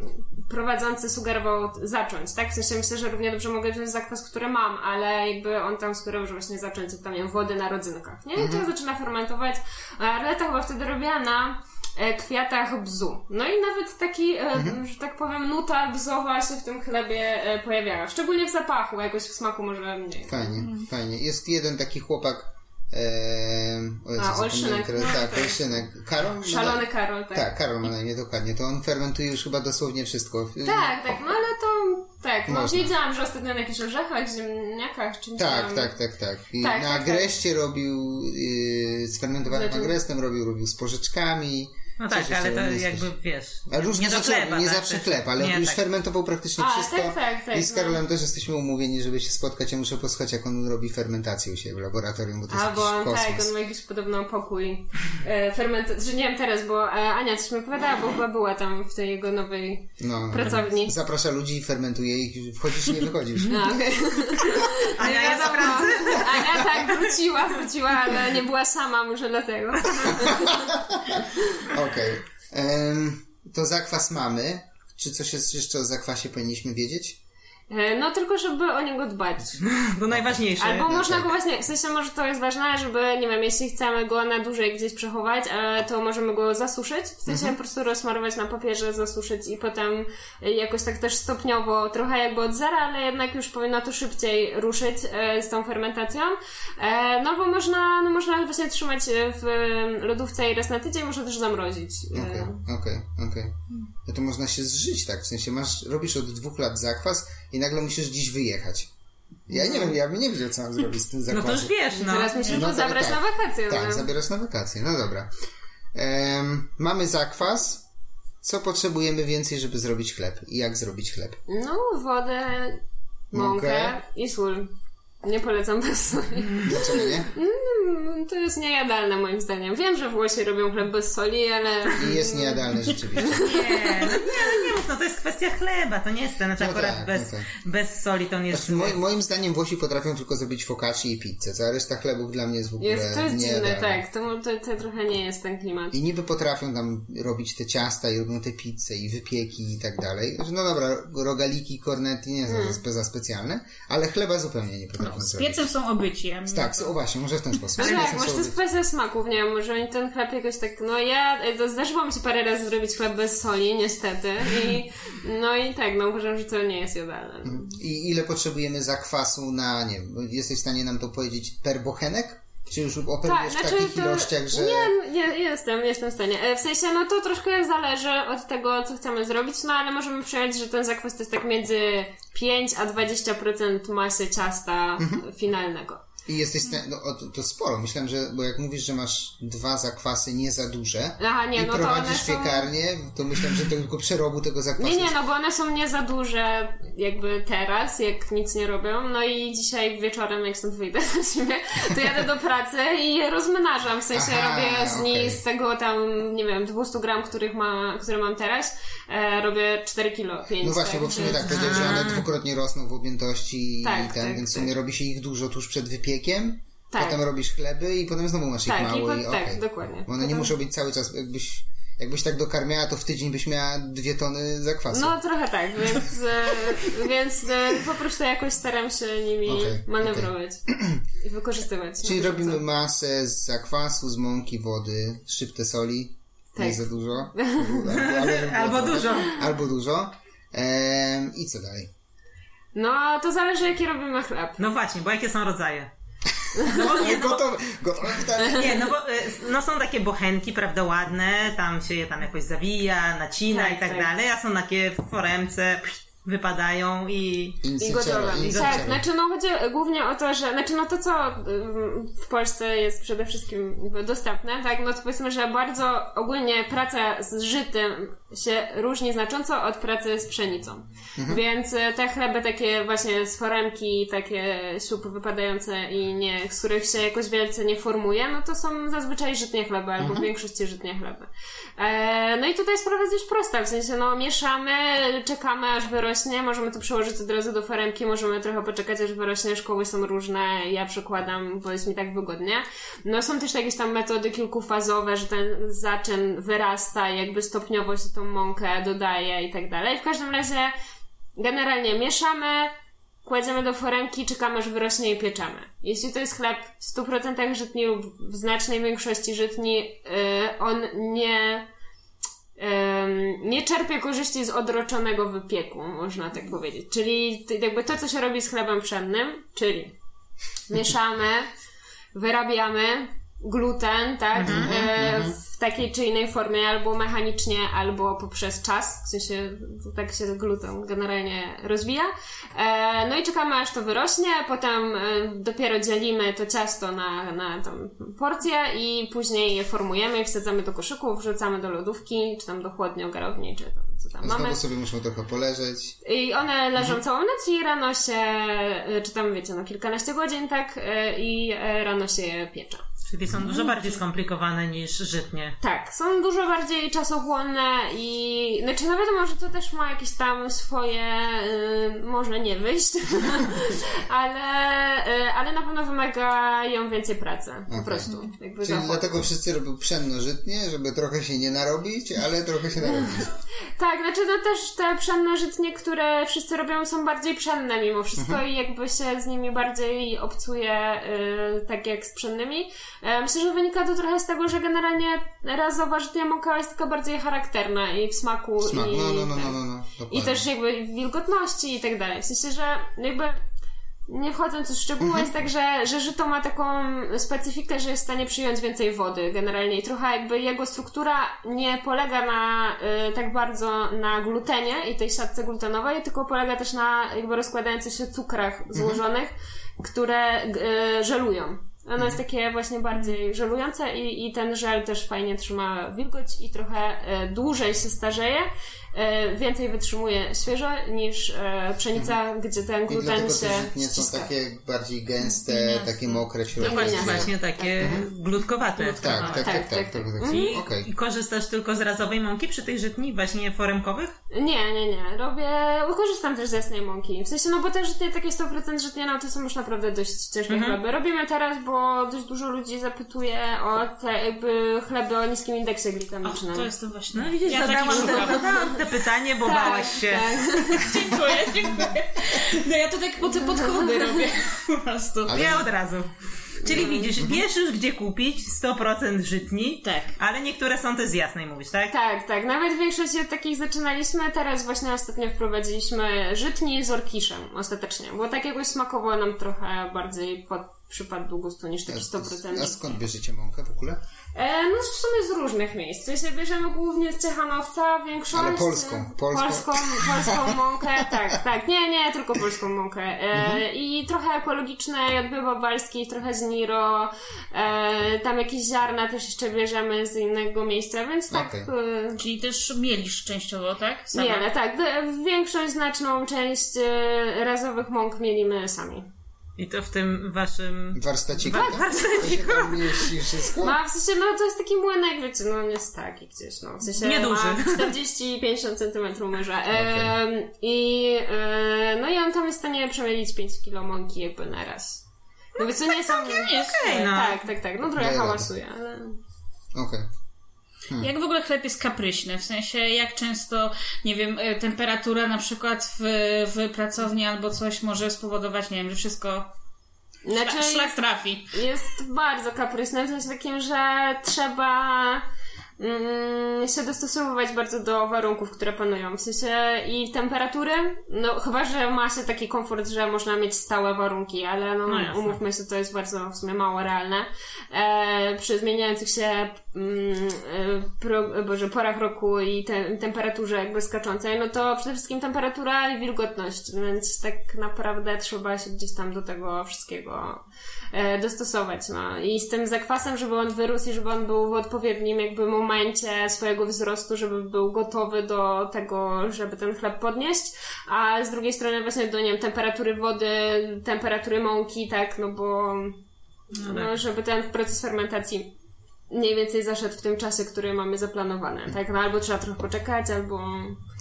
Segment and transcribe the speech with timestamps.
[0.50, 2.50] prowadzący sugerował zacząć, tak?
[2.50, 5.96] W sensie myślę, że równie dobrze mogę wziąć zakwas, który mam, ale jakby on tam
[5.96, 8.36] sugerował, że właśnie zacząć od tam nie wiem, wody na rodzynkach, nie?
[8.36, 9.56] I to zaczyna fermentować.
[10.00, 11.62] Arleta chyba wtedy robiła na
[11.98, 13.26] e, kwiatach bzu.
[13.30, 17.60] No i nawet taki, e, że tak powiem, nuta bzowa się w tym chlebie e,
[17.60, 18.08] pojawiała.
[18.08, 20.28] Szczególnie w zapachu, jakoś w smaku może mniej.
[20.30, 21.18] Fajnie, fajnie.
[21.18, 22.55] Jest jeden taki chłopak.
[22.96, 24.86] Eee, o Jezu, A, Olszynek.
[24.88, 25.02] teraz.
[25.02, 25.40] No, tak, tak.
[25.44, 25.86] Olszynek.
[26.06, 26.44] Karol?
[26.44, 27.38] Szalony Karol, tak.
[27.38, 28.56] Tak, Karol ma na imię dokładnie.
[28.56, 30.50] To on fermentuje już chyba dosłownie wszystko.
[30.66, 32.78] Tak, tak, no ale to tak, no Można.
[32.78, 35.76] wiedziałam, że ostatnio na jakichś orzechach, ziemniakach, czymś Tak, tam.
[35.76, 36.38] tak, tak, tak.
[36.54, 41.70] I Tak, na tak, agreście robił yy, z fermentowanym Zaczął- agrestem, robił, robił z porzeczkami.
[42.00, 43.46] No tak, ale to jakby wiesz.
[43.74, 45.04] A różne nie do rzeczy chleba, nie tak, zawsze też.
[45.04, 45.76] chleb, ale nie, już tak.
[45.76, 46.96] fermentował praktycznie A, wszystko.
[46.98, 47.76] tak, tak, tak, I z no.
[47.76, 49.72] Karolem też jesteśmy umówieni, żeby się spotkać.
[49.72, 52.72] Ja muszę posłuchać, jak on robi fermentację u siebie w laboratorium, bo to jest A,
[52.72, 53.26] bo jakiś on, kosmos.
[53.38, 54.88] tak, on ma jakiś podobno pokój
[55.26, 58.56] e, fermentacji, że nie wiem teraz, bo e, Ania coś mi opowiadała, bo chyba była
[58.56, 60.92] tam w tej jego nowej No, pracowni.
[60.92, 63.42] Zaprasza ludzi, fermentuje ich, wchodzisz i nie wychodzisz.
[63.64, 63.94] A, okej.
[64.98, 65.58] Ania Nie jest w wiadomo.
[65.58, 65.86] pracy?
[66.36, 69.72] Ania tak wróciła, wróciła, ale nie była sama, może dlatego.
[71.92, 72.22] Okej.
[72.52, 74.60] Em, To zakwas mamy.
[74.98, 77.25] Czy coś jeszcze o zakwasie powinniśmy wiedzieć?
[77.70, 79.38] E, No tylko, żeby o niego dbać.
[80.00, 80.64] To najważniejsze.
[80.64, 81.24] Albo no można tak.
[81.24, 84.40] go właśnie, w sensie może to jest ważne, żeby, nie wiem, jeśli chcemy go na
[84.40, 87.56] dłużej gdzieś przechować, e, to możemy go zasuszyć, w sensie Mhm.
[87.56, 90.06] po prostu rozsmarować na papierze, zasuszyć i potem
[90.42, 94.98] jakoś tak też stopniowo, trochę jakby od zera, ale jednak już powinno to szybciej ruszyć
[95.12, 96.22] e, z tą fermentacją.
[97.24, 99.00] No bo można, no można właśnie trzymać
[99.42, 99.46] w
[100.02, 101.92] lodówce i raz na tydzień, można też zamrozić.
[102.12, 102.42] Okej,
[102.80, 103.44] okej, okej.
[104.08, 105.24] No to można się zżyć, tak?
[105.24, 108.90] W sensie masz, robisz od dwóch lat zakwas i nagle musisz dziś wyjechać.
[109.50, 111.48] Ja nie wiem, ja bym nie wiedział, co mam zrobić z tym No zakwasem.
[111.48, 112.14] to już wiesz, no.
[112.14, 113.12] Teraz musisz No zabrać tak.
[113.16, 113.70] na wakacje.
[113.70, 113.96] Tak, no.
[113.96, 114.82] zabierasz na wakacje.
[114.82, 115.30] No dobra.
[115.96, 117.86] Em, mamy zakwas.
[118.42, 120.40] Co potrzebujemy więcej, żeby zrobić chleb?
[120.48, 121.36] I jak zrobić chleb?
[121.48, 122.42] No, wodę,
[123.32, 123.52] mąkę
[123.92, 124.02] Mąkę.
[124.16, 124.68] i sól.
[125.26, 126.44] Nie polecam bez soli.
[126.70, 127.24] Dlaczego nie?
[127.38, 129.76] Mm, To jest niejadalne moim zdaniem.
[129.76, 131.70] Wiem, że Włosi robią chleb bez soli, ale...
[132.12, 133.24] I jest niejadalne rzeczywiście.
[133.24, 136.64] Nie, no nie, nie mów, no to jest kwestia chleba, to nie jest ten, znaczy
[136.64, 137.48] No akurat tak, bez, no tak.
[137.66, 138.66] bez soli to nie jest...
[138.66, 141.54] Znaczy, moi- moim zdaniem Włosi potrafią tylko zrobić focacci i pizzę.
[141.54, 143.80] Cała reszta chlebów dla mnie jest w ogóle Jest, to jest dziwne, niejadalna.
[144.04, 144.14] tak.
[144.14, 145.94] To, to, to trochę nie jest ten klimat.
[145.94, 149.98] I niby potrafią tam robić te ciasta i robią te pizze i wypieki i tak
[149.98, 150.38] dalej.
[150.52, 152.74] No dobra, rogaliki, kornety nie są Hmm.
[152.74, 153.60] za- za specjalne,
[153.90, 155.48] ale chleba zupełnie nie potrafią Z zrobić.
[155.48, 156.46] piecem są obyciem.
[156.56, 157.86] Tak, o właśnie, może w ten sposób.
[157.86, 160.72] Z tak, może to jest kwestia smaków, nie wiem, może oni ten chleb jakoś tak,
[160.82, 164.34] no ja, e, to zdarzyło mi się parę razy zrobić chleb bez soli, niestety,
[164.66, 164.90] i
[165.42, 167.44] no i tak, no uważam, że to nie jest jadalne.
[167.82, 172.45] I ile potrzebujemy zakwasu na, nie wiem, jesteś w stanie nam to powiedzieć per bochenek?
[172.72, 174.58] Czy już operujesz w takich ilościach, że...
[174.58, 176.42] Tak, znaczy Nie, nie, jestem, jestem w stanie.
[176.42, 180.24] E, W sensie, no to troszkę zależy od tego, co chcemy zrobić, no ale możemy
[180.24, 181.80] przyjąć, że ten zakwas to jest tak między
[182.34, 185.34] 5 a 20% masy ciasta Mhm.
[185.34, 185.98] finalnego.
[186.28, 187.78] I jesteś no, to, to sporo.
[187.78, 191.66] Myślałem, że, bo jak mówisz, że masz dwa zakwasy nie za duże Aha, nie, i
[191.66, 192.38] no to prowadzisz są...
[192.38, 194.90] piekarnię, to myślałem, że to tylko przerobu tego zakwasu.
[194.90, 199.10] Nie, nie, no bo one są nie za duże jakby teraz, jak nic nie robią.
[199.10, 201.56] No i dzisiaj wieczorem, jak stąd wyjdę do siebie,
[201.96, 204.02] to jadę do pracy i je rozmnażam.
[204.02, 205.32] W sensie Aha, robię z nich, okej.
[205.32, 205.98] z tego tam,
[206.36, 208.78] nie wiem, 200 gram, których ma, które mam teraz,
[209.10, 212.56] e, robię 4 kilo, 5 No właśnie, bo w sumie tak, powiedziałeś, że one dwukrotnie
[212.56, 214.62] rosną w objętości Tak, i ten, tak, więc w tak.
[214.64, 215.90] sumie robi się ich dużo tuż przed
[216.92, 217.04] Tak.
[217.06, 219.60] potem robisz chleby i potem znowu masz ich Tak, i mało po- i tak, okej.
[219.60, 220.04] dokładnie.
[220.08, 221.66] Bo one nie Potem- muszą być cały czas, jakbyś,
[222.00, 225.02] jakbyś tak dokarmiała, to w tydzień byś miała dwie tony zakwasu.
[225.02, 226.46] No trochę tak, więc, e,
[227.10, 230.52] więc e, po prostu jakoś staram się nimi Okej, manewrować
[231.26, 231.96] i wykorzystywać.
[232.08, 236.16] Czyli robimy co- masę z zakwasu, z mąki, wody, szczyptę soli,
[236.60, 236.74] nie Tak.
[236.74, 237.34] za dużo.
[238.60, 239.14] Albo, dużo.
[239.42, 240.12] Albo dużo.
[240.54, 241.90] Ehm, I co dalej?
[242.76, 244.50] No to zależy jaki robimy chleb.
[244.60, 245.90] No właśnie, bo jakie są rodzaje?
[246.78, 248.60] No bo nie, no bo, Gotowe, gotowe pytanie.
[248.60, 252.44] nie, no bo y, no są takie bochenki, prawda, ładne, tam się je tam jakoś
[252.44, 254.00] zawija, nacina Tak, i tak, tak.
[254.02, 257.54] dalej, a są takie w foremce, psz, wypadają i...
[257.64, 258.32] I gotowe.
[258.60, 261.14] Tak, znaczy no chodzi głównie o to, że, znaczy no to co
[262.24, 267.42] w Polsce jest przede wszystkim dostępne, tak, no to powiedzmy, że bardzo ogólnie praca z
[267.42, 270.86] żytym się różni znacząco od pracy z pszenicą.
[271.18, 274.60] Więc y, te chleby takie właśnie z foremki, takie
[274.90, 279.36] siup wypadające i nie, z których się jakoś wielce nie formuje, no to są zazwyczaj
[279.36, 281.26] żytnie chleby, albo w większości żytnie chleby.
[281.78, 284.72] E, no i tutaj sprawa jest dość prosta, w sensie no mieszamy,
[285.26, 289.56] czekamy aż wyrośnie, możemy to przełożyć od razu do foremki, możemy trochę poczekać aż wyrośnie,
[289.56, 292.56] szkoły są różne, ja przekładam, bo jest mi tak wygodnie.
[293.06, 298.26] No są też jakieś tam metody kilkufazowe, że ten zaczyn wyrasta, jakby stopniowo się tą
[298.26, 300.00] mąkę dodaje i tak dalej.
[300.00, 300.72] W każdym razie
[301.38, 302.70] generalnie mieszamy,
[303.26, 305.60] kładziemy do foremki, czekamy aż wyrośnie i pieczemy.
[305.84, 311.68] Jeśli to jest chleb w 100% żytni lub w znacznej większości żytni, yy, on nie
[313.42, 316.86] nie czerpie korzyści z odroczonego wypieku, można tak powiedzieć.
[316.94, 319.92] Czyli jakby to, co się robi z chlebem pszennym, czyli
[320.70, 321.30] mieszamy,
[322.16, 323.08] wyrabiamy
[323.42, 329.58] gluten, tak, e, w takiej czy innej formie, albo mechanicznie, albo poprzez czas, w sensie
[329.96, 332.04] tak się gluten generalnie rozwija.
[332.58, 335.00] E, no i czekamy, aż to wyrośnie, potem e,
[335.36, 340.74] dopiero dzielimy to ciasto na, na tą porcję i później je formujemy i wsadzamy do
[340.74, 344.40] koszyków, wrzucamy do lodówki, czy tam do chłodni ogarowni, czy tam, co tam mamy.
[344.40, 345.98] Znowu sobie muszą trochę poleżeć.
[346.10, 348.46] I one leżą całą noc i rano się,
[348.98, 350.82] y, czy tam wiecie, no kilkanaście godzin, tak, y,
[351.20, 352.78] i y, rano się je piecze.
[353.12, 355.56] Czyli są dużo bardziej skomplikowane niż żytnie.
[355.62, 360.52] Tak, są dużo bardziej czasochłonne i, znaczy no wiadomo, że to też ma jakieś tam
[360.52, 361.18] swoje,
[361.98, 362.92] y, może nie wyjść,
[364.10, 367.86] ale, y, ale na pewno wymagają więcej pracy, po Okej.
[367.86, 368.30] prostu.
[368.42, 373.16] Jakby Czyli dlatego wszyscy robią pszenno-żytnie, żeby trochę się nie narobić, ale trochę się narobić.
[373.78, 378.42] Tak, znaczy no też te pszenne żytnie, które wszyscy robią są bardziej pszenne mimo wszystko
[378.42, 381.02] i jakby się z nimi bardziej obcuje
[381.62, 382.72] y, tak jak z pszennymi.
[383.06, 385.08] E, myślę, że wynika to trochę z tego, że generalnie
[385.44, 388.88] razowa żytnia mąka jest taka bardziej charakterna i w smaku Smak.
[388.88, 389.66] i, No, no, no, no, no,
[390.00, 390.06] no.
[390.12, 392.22] i też jakby w wilgotności i tak dalej.
[392.22, 393.24] W sensie, że jakby
[394.10, 395.24] nie wchodząc w szczegóły, Mhm.
[395.26, 396.64] jest tak, że, że żyto ma taką
[397.18, 401.16] specyfikę, że jest w stanie przyjąć więcej wody generalnie i trochę jakby jego struktura
[401.46, 402.72] nie polega na
[403.10, 407.94] y, tak bardzo na glutenie i tej siatce glutenowej, tylko polega też na jakby rozkładających
[407.94, 408.74] się cukrach Mhm.
[408.76, 409.30] złożonych,
[409.84, 411.58] które y, żelują.
[411.88, 416.50] Ono jest takie właśnie bardziej żelujące i, i ten żel też fajnie trzyma wilgoć i
[416.50, 418.38] trochę e, dłużej się starzeje,
[419.38, 424.20] więcej wytrzymuje świeżo niż e, pszenica, gdzie ten I gluten dlatego się te żytnie są
[424.20, 426.74] takie bardziej gęste, takie mokre w środku.
[426.74, 427.04] właśnie, nie.
[427.04, 428.86] właśnie takie glutkowate.
[428.86, 430.22] Tak, tak, tak, Tak, tak, tak, tak, tak, tak.
[430.22, 430.34] tak.
[430.34, 430.90] I, Okej.
[430.90, 434.10] I korzystasz tylko z razowej mąki przy tych żytni, właśnie foremkowych?
[434.36, 435.18] Nie, nie, nie.
[435.18, 435.50] Robię,
[435.98, 437.24] korzystam też z jasnej mąki.
[437.24, 440.26] W sensie, no bo te żytnie, takie 100% żytnie, no to są już naprawdę dość
[440.28, 440.72] ciężkie Mhm.
[440.74, 440.92] chleby.
[440.92, 446.56] Robimy teraz, bo dość dużo ludzi zapytuje o te jakby chleby o niskim indeksie glikemicznym.
[446.56, 447.22] To jest to właśnie.
[447.22, 450.12] No widzisz, ja zadałam te pytanie, bo bałaś się.
[450.12, 450.40] Tak.
[450.94, 452.04] Dziękuję, dziękuję.
[452.66, 454.28] No ja to tak pod, podchody robię
[454.68, 455.20] po prostu.
[455.30, 455.96] Ale- Ja od razu.
[456.68, 460.02] Czyli widzisz, wiesz już gdzie kupić 100% żytni, Tak.
[460.20, 461.92] ale niektóre są też z jasnej, mówisz, tak?
[461.92, 462.46] Tak, tak.
[462.46, 464.32] Nawet większość od takich zaczynaliśmy.
[464.32, 470.44] Teraz właśnie ostatnio wprowadziliśmy żytni z orkiszem ostatecznie, bo tak jakoś smakowo nam trochę bardziej
[470.44, 472.62] pod, przypadł gustu niż taki 100%.
[472.64, 473.96] A skąd bierzecie mąkę w ogóle?
[474.36, 476.02] E, no w sumie z różnych miejsc.
[476.02, 478.44] W sensie bierzemy głównie z Ciechanowca większość.
[478.44, 479.44] Ale polską, polską.
[479.46, 479.72] Polską,
[480.08, 481.68] polską mąkę, tak, tak.
[481.68, 483.02] Nie, nie, tylko polską mąkę.
[483.02, 483.74] E, Mhm.
[483.74, 487.10] I trochę ekologiczne, jadby babalskiej, trochę z Niro.
[487.54, 491.48] E, tam jakieś ziarna też jeszcze bierzemy z innego miejsca, więc tak.
[491.48, 491.62] Okej.
[491.62, 494.10] E, Czyli też mielisz częściowo, tak?
[494.10, 494.24] Sama.
[494.26, 494.78] nie, ale tak.
[495.26, 499.04] Większość, znaczną część e, razowych mąk mielimy sami.
[499.58, 501.00] I to w tym waszym...
[501.04, 501.58] Warsztaciku?
[501.58, 501.92] Tak,
[502.22, 503.66] To się tam mieści wszystko?
[503.66, 506.78] No, w sensie, no to jest taki młynek, wiecie, no nie jest taki gdzieś, no.
[506.78, 507.44] W sensie Nieduży.
[507.44, 509.64] ma 40-50 cm myrza.
[509.64, 510.30] Em,
[510.62, 514.66] I e, no i on tam jest w stanie przemielić 5 kg mąki jakby na
[514.66, 515.06] raz.
[515.60, 516.28] No więc to nie są...
[516.28, 516.72] Jest.
[516.84, 517.12] Okej, no.
[517.12, 517.80] Tak, tak, tak.
[517.80, 519.00] No trochę hałasuje, ale...
[519.76, 520.00] Okej.
[521.04, 522.38] Jak w ogóle chleb jest kapryśny?
[522.38, 523.72] W sensie, jak często,
[524.06, 526.04] nie wiem, e, temperatura na przykład w,
[526.56, 529.52] w pracowni albo coś może spowodować, nie wiem, że wszystko
[530.26, 531.48] Znaczy, szlak, szlak trafi.
[531.54, 535.22] jest bardzo kaprysny, w sensie takim, że trzeba
[536.68, 539.18] się dostosowywać bardzo do warunków, które panują.
[539.18, 540.72] W sensie i temperatury,
[541.10, 545.20] no chyba, że ma się taki komfort, że można mieć stałe warunki, ale no, No
[545.20, 547.16] umówmy się, to jest bardzo w sumie mało realne.
[547.72, 554.40] E, przy zmieniających się mm, e, pro, boże, porach roku i te, temperaturze jakby skaczącej,
[554.40, 559.22] no to przede wszystkim temperatura i wilgotność, więc tak naprawdę trzeba się gdzieś tam do
[559.22, 560.44] tego wszystkiego
[560.94, 561.90] e, dostosować.
[561.90, 562.20] No.
[562.20, 565.65] I z tym zakwasem, żeby on wyrósł i żeby on był w odpowiednim jakby momencie
[566.28, 570.42] swojego wzrostu, żeby był gotowy do tego, żeby ten chleb podnieść,
[570.90, 573.28] a z drugiej strony właśnie do, nie wiem, temperatury wody,
[573.84, 576.84] temperatury mąki, tak, no bo No tak.
[576.84, 578.58] no, żeby ten proces fermentacji
[579.12, 581.90] mniej więcej zaszedł w tym czasie, który mamy zaplanowane, tak?
[581.90, 583.40] No albo trzeba trochę poczekać, albo...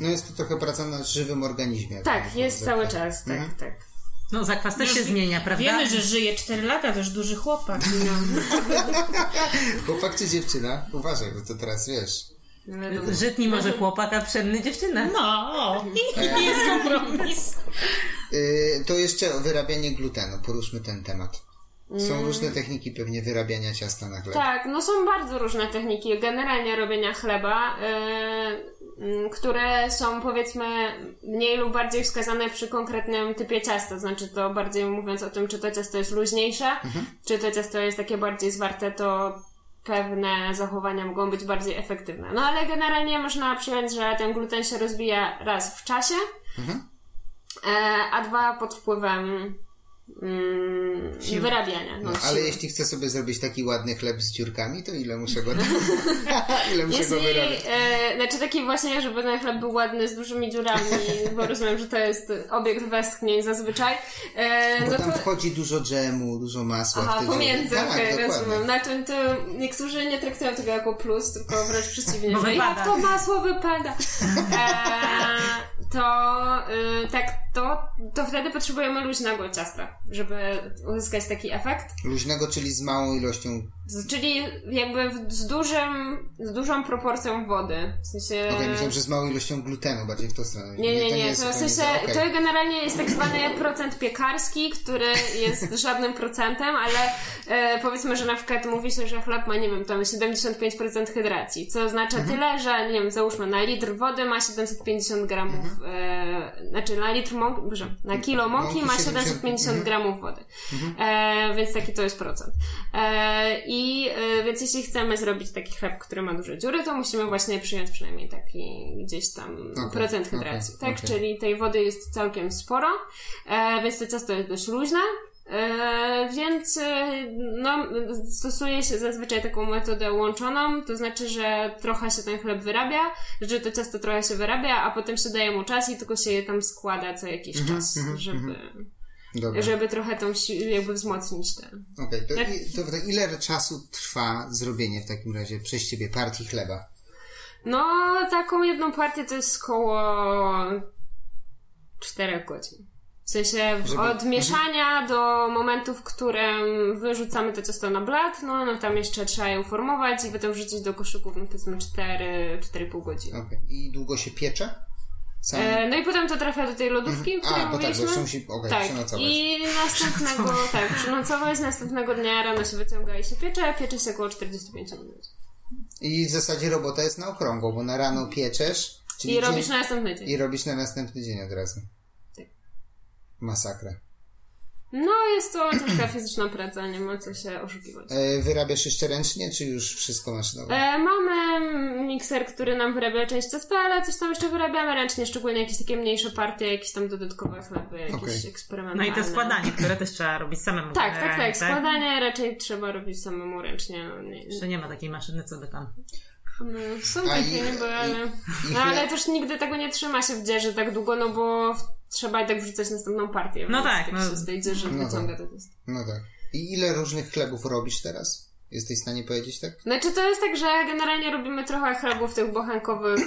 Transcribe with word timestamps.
No 0.01 0.09
jest 0.09 0.29
to 0.29 0.35
trochę 0.37 0.59
praca 0.61 0.85
na 0.85 1.03
żywym 1.03 1.43
organizmie. 1.43 2.03
Tak, 2.03 2.37
jest 2.37 2.65
cały 2.65 2.89
czas, 2.89 3.25
tak, 3.25 3.37
Mhm. 3.37 3.55
tak. 3.59 3.94
No 4.35 4.45
zakwas 4.45 4.77
też 4.77 4.95
się 4.95 5.03
zmienia, 5.03 5.41
prawda? 5.41 5.65
Wiemy, 5.65 5.91
że 5.91 6.01
żyje 6.01 6.35
4 6.35 6.63
lata, 6.63 6.93
też 6.93 7.11
duży 7.11 7.37
chłopak. 7.37 7.81
Chłopak 9.87 10.17
czy 10.17 10.29
dziewczyna? 10.29 10.87
Uważaj, 10.93 11.29
bo 11.33 11.41
to 11.49 11.55
teraz 11.61 11.89
wiesz. 11.89 12.25
No. 12.67 13.15
Żytni 13.15 13.49
może 13.49 13.73
chłopak, 13.73 14.13
a 14.13 14.21
pszenny 14.21 14.63
dziewczyna. 14.63 15.05
No, 15.13 15.85
i 15.95 16.45
jest 16.47 16.61
kompromis. 16.69 17.55
Yy, 18.33 18.85
to 18.87 18.95
jeszcze 18.95 19.41
wyrabianie 19.41 19.93
glutenu. 19.93 20.39
Poruszmy 20.47 20.81
ten 20.81 21.03
temat. 21.05 21.43
Są 21.99 22.15
Mm. 22.15 22.27
różne 22.27 22.51
techniki 22.51 22.91
pewnie 22.91 23.23
wyrabiania 23.23 23.75
ciasta 23.75 24.09
na 24.09 24.21
chleb. 24.21 24.35
Tak, 24.35 24.67
no 24.67 24.83
są 24.83 24.93
bardzo 25.05 25.39
różne 25.39 25.67
techniki 25.67 26.21
generalnie 26.21 26.77
robienia 26.77 27.15
chleba, 27.15 27.77
yy, 27.81 28.74
które 29.33 29.91
są 29.91 30.21
powiedzmy 30.21 30.67
mniej 31.23 31.57
lub 31.57 31.73
bardziej 31.73 32.05
wskazane 32.05 32.51
przy 32.51 32.69
konkretnym 32.69 33.35
typie 33.35 33.63
ciasta. 33.63 33.99
Znaczy 33.99 34.29
to 34.29 34.51
bardziej 34.51 34.85
mówiąc 34.85 35.23
o 35.23 35.31
tym, 35.31 35.49
czy 35.49 35.59
to 35.59 35.71
ciasto 35.71 35.99
jest 35.99 36.13
luźniejsze, 36.13 36.71
czy 37.27 37.39
to 37.39 37.51
ciasto 37.51 37.79
jest 37.79 37.97
takie 37.97 38.19
bardziej 38.19 38.51
zwarte, 38.51 38.91
to 38.93 39.39
pewne 39.85 40.55
zachowania 40.55 41.05
mogą 41.07 41.31
być 41.31 41.45
bardziej 41.45 41.77
efektywne. 41.77 42.33
No 42.33 42.43
ale 42.43 42.67
generalnie 42.67 43.19
można 43.19 43.57
przyjąć, 43.57 43.95
że 43.95 44.15
ten 44.19 44.33
gluten 44.33 44.65
się 44.65 44.79
rozwija 44.79 45.39
raz 45.39 45.81
w 45.81 45.85
czasie, 45.85 46.15
e, 47.67 47.71
a 48.13 48.23
dwa 48.23 48.55
pod 48.57 48.75
wpływem 48.75 49.55
mm, 50.23 51.19
wyrabiania. 51.41 51.99
No, 52.03 52.11
No, 52.11 52.17
ale 52.25 52.41
jeśli 52.41 52.69
chcę 52.69 52.85
sobie 52.85 53.09
zrobić 53.11 53.41
taki 53.41 53.65
ładny 53.65 53.95
chleb 53.97 54.23
z 54.23 54.33
dziurkami, 54.33 54.83
to 54.83 54.93
ile 54.93 55.17
muszę 55.17 55.43
go, 55.43 55.53
ile 56.75 56.87
muszę 56.87 57.05
go 57.05 57.17
Jeśli, 57.17 57.35
wyrobić? 57.35 57.61
e, 57.69 58.17
znaczy 58.17 58.39
taki 58.39 58.65
właśnie, 58.65 59.01
żeby 59.03 59.23
ten 59.23 59.39
chleb 59.41 59.61
był 59.61 59.73
ładny 59.73 60.09
z 60.09 60.15
dużymi 60.17 60.51
dziurami, 60.53 60.81
bo 61.37 61.47
rozumiem, 61.47 61.79
że 61.79 61.87
to 61.89 61.99
jest 61.99 62.33
obiekt 62.51 62.85
westchnień 62.89 63.43
zazwyczaj, 63.43 63.95
e, 64.37 64.81
Bo 64.85 64.91
no 64.91 64.97
tam 64.99 65.13
to... 65.13 65.19
wchodzi 65.19 65.51
dużo 65.51 65.81
dżemu, 65.81 66.39
dużo 66.39 66.65
masła. 66.65 67.03
Aha, 67.07 67.17
wtedy- 67.17 67.33
pomiędzy, 67.33 67.75
tak, 67.77 67.91
okej, 67.91 68.07
dokładnie. 68.11 68.27
rozumiem. 68.27 68.65
Znaczy, 68.65 69.05
to 69.07 69.13
niektórzy 69.59 70.07
nie 70.07 70.19
traktują 70.19 70.55
tego 70.55 70.71
jako 70.71 70.95
plus, 70.95 71.33
tylko 71.33 71.65
wręcz 71.65 71.87
przeciwnie, 71.89 72.31
Bo 72.31 72.41
że 72.41 72.55
jak 72.55 72.85
to 72.85 72.99
masło 72.99 73.41
wypada. 73.41 73.97
E, 74.53 75.85
to 75.93 76.03
y, 77.05 77.09
tak, 77.09 77.27
to, 77.55 77.83
to 78.15 78.25
wtedy 78.27 78.51
potrzebujemy 78.51 79.05
luźnego 79.05 79.49
ciasta, 79.51 79.99
żeby 80.11 80.37
uzyskać 80.89 81.27
taki 81.29 81.51
efekt. 81.53 81.87
Luźnego, 82.05 82.49
czyli 82.49 82.71
z 82.71 82.83
małą 82.83 83.15
ilością. 83.15 83.63
Z- 83.87 84.07
Czyli 84.07 84.43
jakby 84.71 85.11
z 85.29 85.47
dużym, 85.47 86.19
z 86.39 86.53
dużą 86.53 86.85
proporcją 86.85 87.47
wody. 87.47 87.93
W 88.03 88.07
sensie... 88.07 88.49
Okej, 88.55 88.69
myślałem, 88.69 88.93
że 88.93 89.01
z 89.01 89.09
małą 89.09 89.31
ilością 89.31 89.63
glutenu, 89.63 90.07
bardziej 90.07 90.29
w 90.29 90.35
tą 90.35 90.45
stronę. 90.45 90.75
Nie, 90.79 90.95
nie, 90.97 91.11
nie. 91.11 91.19
jest 91.27 91.43
To, 91.43 91.51
w 91.53 91.55
sensie, 91.55 91.83
okej. 92.03 92.15
to 92.15 92.21
generalnie 92.33 92.77
jest 92.83 92.97
tak 92.97 93.11
zwany 93.11 93.39
procent 93.59 93.99
piekarski, 93.99 94.71
który 94.71 95.07
jest 95.41 95.73
żadnym 95.85 96.15
procentem, 96.15 96.77
ale 96.77 96.99
e, 97.49 97.79
powiedzmy, 97.83 98.17
że 98.17 98.25
na 98.27 98.35
przykład 98.35 98.67
mówi 98.67 98.93
się, 98.93 99.07
że 99.07 99.23
chleb 99.23 99.47
ma, 99.47 99.57
nie 99.57 99.71
wiem, 99.71 99.85
tam 99.85 100.01
75% 100.03 101.13
hydracji, 101.15 101.67
co 101.67 101.83
oznacza 101.85 102.17
Mhm. 102.19 102.35
tyle, 102.35 102.59
że, 102.59 102.93
nie 102.93 103.01
wiem, 103.01 103.11
załóżmy, 103.11 103.47
na 103.47 103.63
litr 103.63 103.97
wody 103.97 104.25
ma 104.25 104.41
750 104.41 105.27
gramów, 105.27 105.67
e, 105.87 106.69
znaczy 106.71 106.97
na 106.97 107.13
litr 107.13 107.35
mąki, 107.51 107.63
boże, 107.71 107.95
na 108.05 108.19
kilo 108.19 108.49
mąki 108.49 108.75
Mąki 108.75 108.87
ma 108.87 108.99
70, 108.99 109.27
750 109.27 109.77
mhm. 109.77 109.85
gramów 109.85 110.21
wody. 110.21 110.45
E, 110.99 111.55
więc 111.57 111.73
taki 111.73 111.93
to 111.93 112.03
jest 112.03 112.19
procent. 112.19 112.55
E, 112.95 113.67
I 113.67 114.09
e, 114.09 114.45
więc 114.45 114.61
jeśli 114.61 114.83
chcemy 114.83 115.17
zrobić 115.17 115.53
taki 115.53 115.73
chleb, 115.73 115.99
który 115.99 116.23
ma 116.23 116.35
duże 116.35 116.59
dziury, 116.59 116.85
to 116.85 116.95
musimy 116.95 117.25
właśnie 117.25 117.59
przyjąć 117.59 117.91
przynajmniej 117.91 118.29
taki 118.29 118.95
gdzieś 119.05 119.33
tam 119.33 119.73
Okej, 119.73 119.91
procent 119.93 120.29
hydracji. 120.29 120.75
tak? 120.81 120.99
okej. 120.99 121.09
Czyli 121.09 121.39
tej 121.39 121.57
wody 121.57 121.83
jest 121.83 122.15
całkiem 122.15 122.53
sporo, 122.53 122.89
e, 123.47 123.83
więc 123.83 123.99
to 123.99 124.07
ciasto 124.07 124.33
jest 124.33 124.49
dość 124.49 124.69
luźne. 124.69 125.01
E, 125.47 126.29
więc 126.35 126.77
e, 126.77 127.07
no, 127.57 127.87
stosuje 128.31 128.83
się 128.83 128.99
zazwyczaj 128.99 129.43
taką 129.43 129.67
metodę 129.67 130.13
łączoną, 130.13 130.83
to 130.85 130.97
znaczy, 130.97 131.29
że 131.29 131.75
trochę 131.81 132.11
się 132.11 132.23
ten 132.23 132.39
chleb 132.39 132.63
wyrabia, 132.63 133.01
że 133.41 133.61
to 133.61 133.73
ciasto 133.73 133.99
trochę 133.99 134.23
się 134.23 134.35
wyrabia, 134.37 134.77
a 134.77 134.91
potem 134.91 135.17
się 135.17 135.31
daje 135.31 135.51
mu 135.51 135.65
czas 135.65 135.89
i 135.89 135.97
tylko 135.97 136.17
się 136.17 136.31
je 136.33 136.43
tam 136.43 136.63
składa 136.63 137.15
co 137.15 137.27
jakiś 137.27 137.57
Mhm, 137.57 137.79
czas, 137.81 137.99
żeby, 138.17 138.55
Dobra. 139.35 139.63
żeby 139.63 139.89
trochę 139.89 140.17
tą 140.17 140.33
jakby 140.69 140.95
wzmocnić 140.95 141.57
ten. 141.57 141.85
Okej, 142.07 142.21
to, 142.29 142.35
Jak- 142.35 142.49
i- 142.49 142.73
to, 142.77 142.83
to 142.83 142.97
ile 143.09 143.39
czasu 143.39 143.89
trwa 143.91 144.47
zrobienie 144.51 145.01
w 145.01 145.09
takim 145.09 145.35
razie 145.35 145.61
przez 145.61 145.89
ciebie 145.91 146.09
partii 146.09 146.47
chleba? 146.47 146.85
No, 147.65 147.85
taką 148.31 148.63
jedną 148.63 148.93
partię 148.93 149.25
to 149.25 149.35
jest 149.35 149.63
koło 149.63 150.55
4 152.01 152.45
godzin. 152.49 152.87
W 153.25 153.31
sensie 153.31 153.83
od 153.99 154.25
mieszania 154.25 155.07
do 155.09 155.49
momentu, 155.49 155.95
w 155.95 156.03
którym 156.03 156.65
wyrzucamy 157.01 157.53
to 157.53 157.63
ciasto 157.63 157.91
na 157.91 158.01
blat, 158.01 158.43
no, 158.43 158.65
no 158.65 158.79
tam 158.79 158.97
jeszcze 158.97 159.27
trzeba 159.27 159.49
je 159.49 159.61
uformować 159.61 160.25
i 160.25 160.31
potem 160.31 160.53
wrzucić 160.53 160.81
do 160.81 160.95
koszyków, 160.95 161.37
no 161.37 161.47
powiedzmy 161.47 161.79
4, 161.79 162.59
4,5 162.73 163.05
godziny. 163.05 163.39
Okej. 163.39 163.59
I 163.69 163.93
długo 163.93 164.17
się 164.17 164.31
piecze? 164.31 164.75
Sam? 165.41 165.61
E, 165.61 165.89
no 165.89 165.97
i 165.97 166.05
potem 166.05 166.29
to 166.29 166.37
trafia 166.37 166.67
do 166.67 166.75
tej 166.75 166.91
lodówki, 166.91 167.41
której 167.41 167.63
A, 167.63 167.67
bo 167.67 167.79
tak, 167.79 167.97
bo 167.97 168.21
musi 168.21 168.47
okej, 168.49 168.71
tak. 168.71 168.85
przenocować. 168.85 169.27
I 169.27 169.59
następnego, 169.85 170.55
tak, 170.73 170.95
przenocować, 170.95 171.61
następnego 171.61 172.15
dnia 172.15 172.43
rano 172.43 172.65
się 172.65 172.77
wyciąga 172.77 173.19
i 173.19 173.25
się 173.25 173.37
piecze, 173.37 173.75
piecze 173.79 173.99
się 173.99 174.11
około 174.11 174.29
45 174.29 174.93
minut. 174.93 175.29
I 176.01 176.27
w 176.27 176.31
zasadzie 176.31 176.71
robota 176.71 177.03
jest 177.03 177.19
na 177.19 177.29
okrągło, 177.29 177.73
bo 177.73 177.83
na 177.83 177.97
rano 177.97 178.27
pieczesz, 178.27 179.05
I 179.25 179.41
robisz 179.41 179.67
dzień, 179.67 179.69
na 179.69 179.79
następny 179.79 180.15
dzień. 180.15 180.29
i 180.29 180.37
robisz 180.37 180.65
na 180.67 180.77
następny 180.77 181.23
dzień 181.23 181.41
od 181.41 181.53
razu. 181.53 181.81
Tak. 183.47 183.51
Masakra. 183.51 183.91
No, 184.93 185.13
jest 185.35 185.53
to 185.53 185.71
ciężka 185.71 186.09
fizyczna 186.09 186.49
praca, 186.49 186.87
nie 186.87 187.01
ma 187.01 187.19
co 187.19 187.35
się 187.35 187.61
oszukiwać. 187.61 188.07
E, 188.11 188.43
wyrabiasz 188.43 188.85
jeszcze 188.85 189.09
ręcznie, 189.09 189.51
czy 189.51 189.65
już 189.65 189.95
wszystko 189.97 190.33
maszynowo? 190.35 190.75
E, 190.75 190.99
mamy 190.99 192.05
mikser, 192.07 192.47
który 192.47 192.77
nam 192.77 192.95
wyrabia 192.95 193.27
część 193.27 193.51
ciasta, 193.51 193.77
ale 193.79 194.03
coś 194.03 194.17
tam 194.19 194.31
jeszcze 194.31 194.49
wyrabiamy 194.49 194.95
ręcznie, 194.95 195.27
szczególnie 195.27 195.61
jakieś 195.61 195.79
takie 195.79 195.97
mniejsze 195.97 196.31
partie, 196.31 196.73
jakieś 196.73 196.93
tam 196.93 197.09
dodatkowe 197.09 197.63
chleby, 197.63 197.99
jakieś 197.99 198.15
Okej. 198.15 198.41
No 198.45 198.49
eksperymentalne. 198.51 199.13
i 199.13 199.13
to 199.15 199.25
składanie, 199.25 199.73
które 199.73 199.97
też 199.97 200.11
trzeba 200.11 200.39
robić 200.39 200.61
samemu. 200.63 200.93
Tak, 200.95 201.13
tak, 201.13 201.23
tak. 201.23 201.31
generalnie, 201.31 201.55
Składanie 201.55 202.21
raczej 202.21 202.57
trzeba 202.57 202.93
robić 202.93 203.23
samemu 203.23 203.63
ręcznie. 203.63 204.09
No, 204.09 204.23
nie, 204.23 204.45
Jeszcze 204.45 204.69
nie 204.69 204.79
ma 204.79 204.89
takiej 204.89 205.11
maszyny, 205.11 205.45
co 205.45 205.59
by 205.59 205.69
tam. 205.69 205.87
no, 206.61 206.79
są 207.03 207.21
takie 207.29 207.63
niby, 207.73 207.85
ale... 207.95 208.15
No 208.73 208.81
ale 208.83 209.09
też 209.09 209.27
nigdy 209.29 209.59
tego 209.59 209.77
nie 209.77 209.91
trzyma 209.93 210.23
się 210.23 210.35
w 210.35 210.47
dzieży 210.47 210.75
tak 210.75 210.95
długo, 210.95 211.17
no 211.17 211.29
bo 211.29 211.75
w- 211.75 212.04
trzeba 212.15 212.43
i 212.43 212.49
tak 212.49 212.63
wrzucać 212.63 212.91
następną 212.91 213.29
partię. 213.29 213.67
No 213.71 213.83
tak, 213.83 214.05
tak 214.05 214.15
no. 214.15 214.31
się 214.31 214.47
tej 214.47 214.63
dzieży 214.63 214.93
No 214.93 215.05
wyciąga 215.05 215.37
tak. 215.37 215.49
to 215.49 215.55
jest. 215.55 215.69
No 215.87 216.05
tak. 216.05 216.23
I 216.53 216.73
ile 216.73 216.95
różnych 216.95 217.31
chlebów 217.31 217.65
robisz 217.65 218.03
teraz? 218.03 218.54
Jesteś 218.75 218.99
w 218.99 219.03
stanie 219.03 219.25
powiedzieć 219.25 219.61
tak? 219.61 219.71
Znaczy 219.83 220.13
to 220.13 220.29
jest 220.29 220.41
tak, 220.41 220.57
że 220.57 220.67
generalnie 220.87 221.31
robimy 221.31 221.65
trochę 221.65 221.95
chlebów 221.95 222.35
tych 222.35 222.53
bochenkowych, 222.53 223.21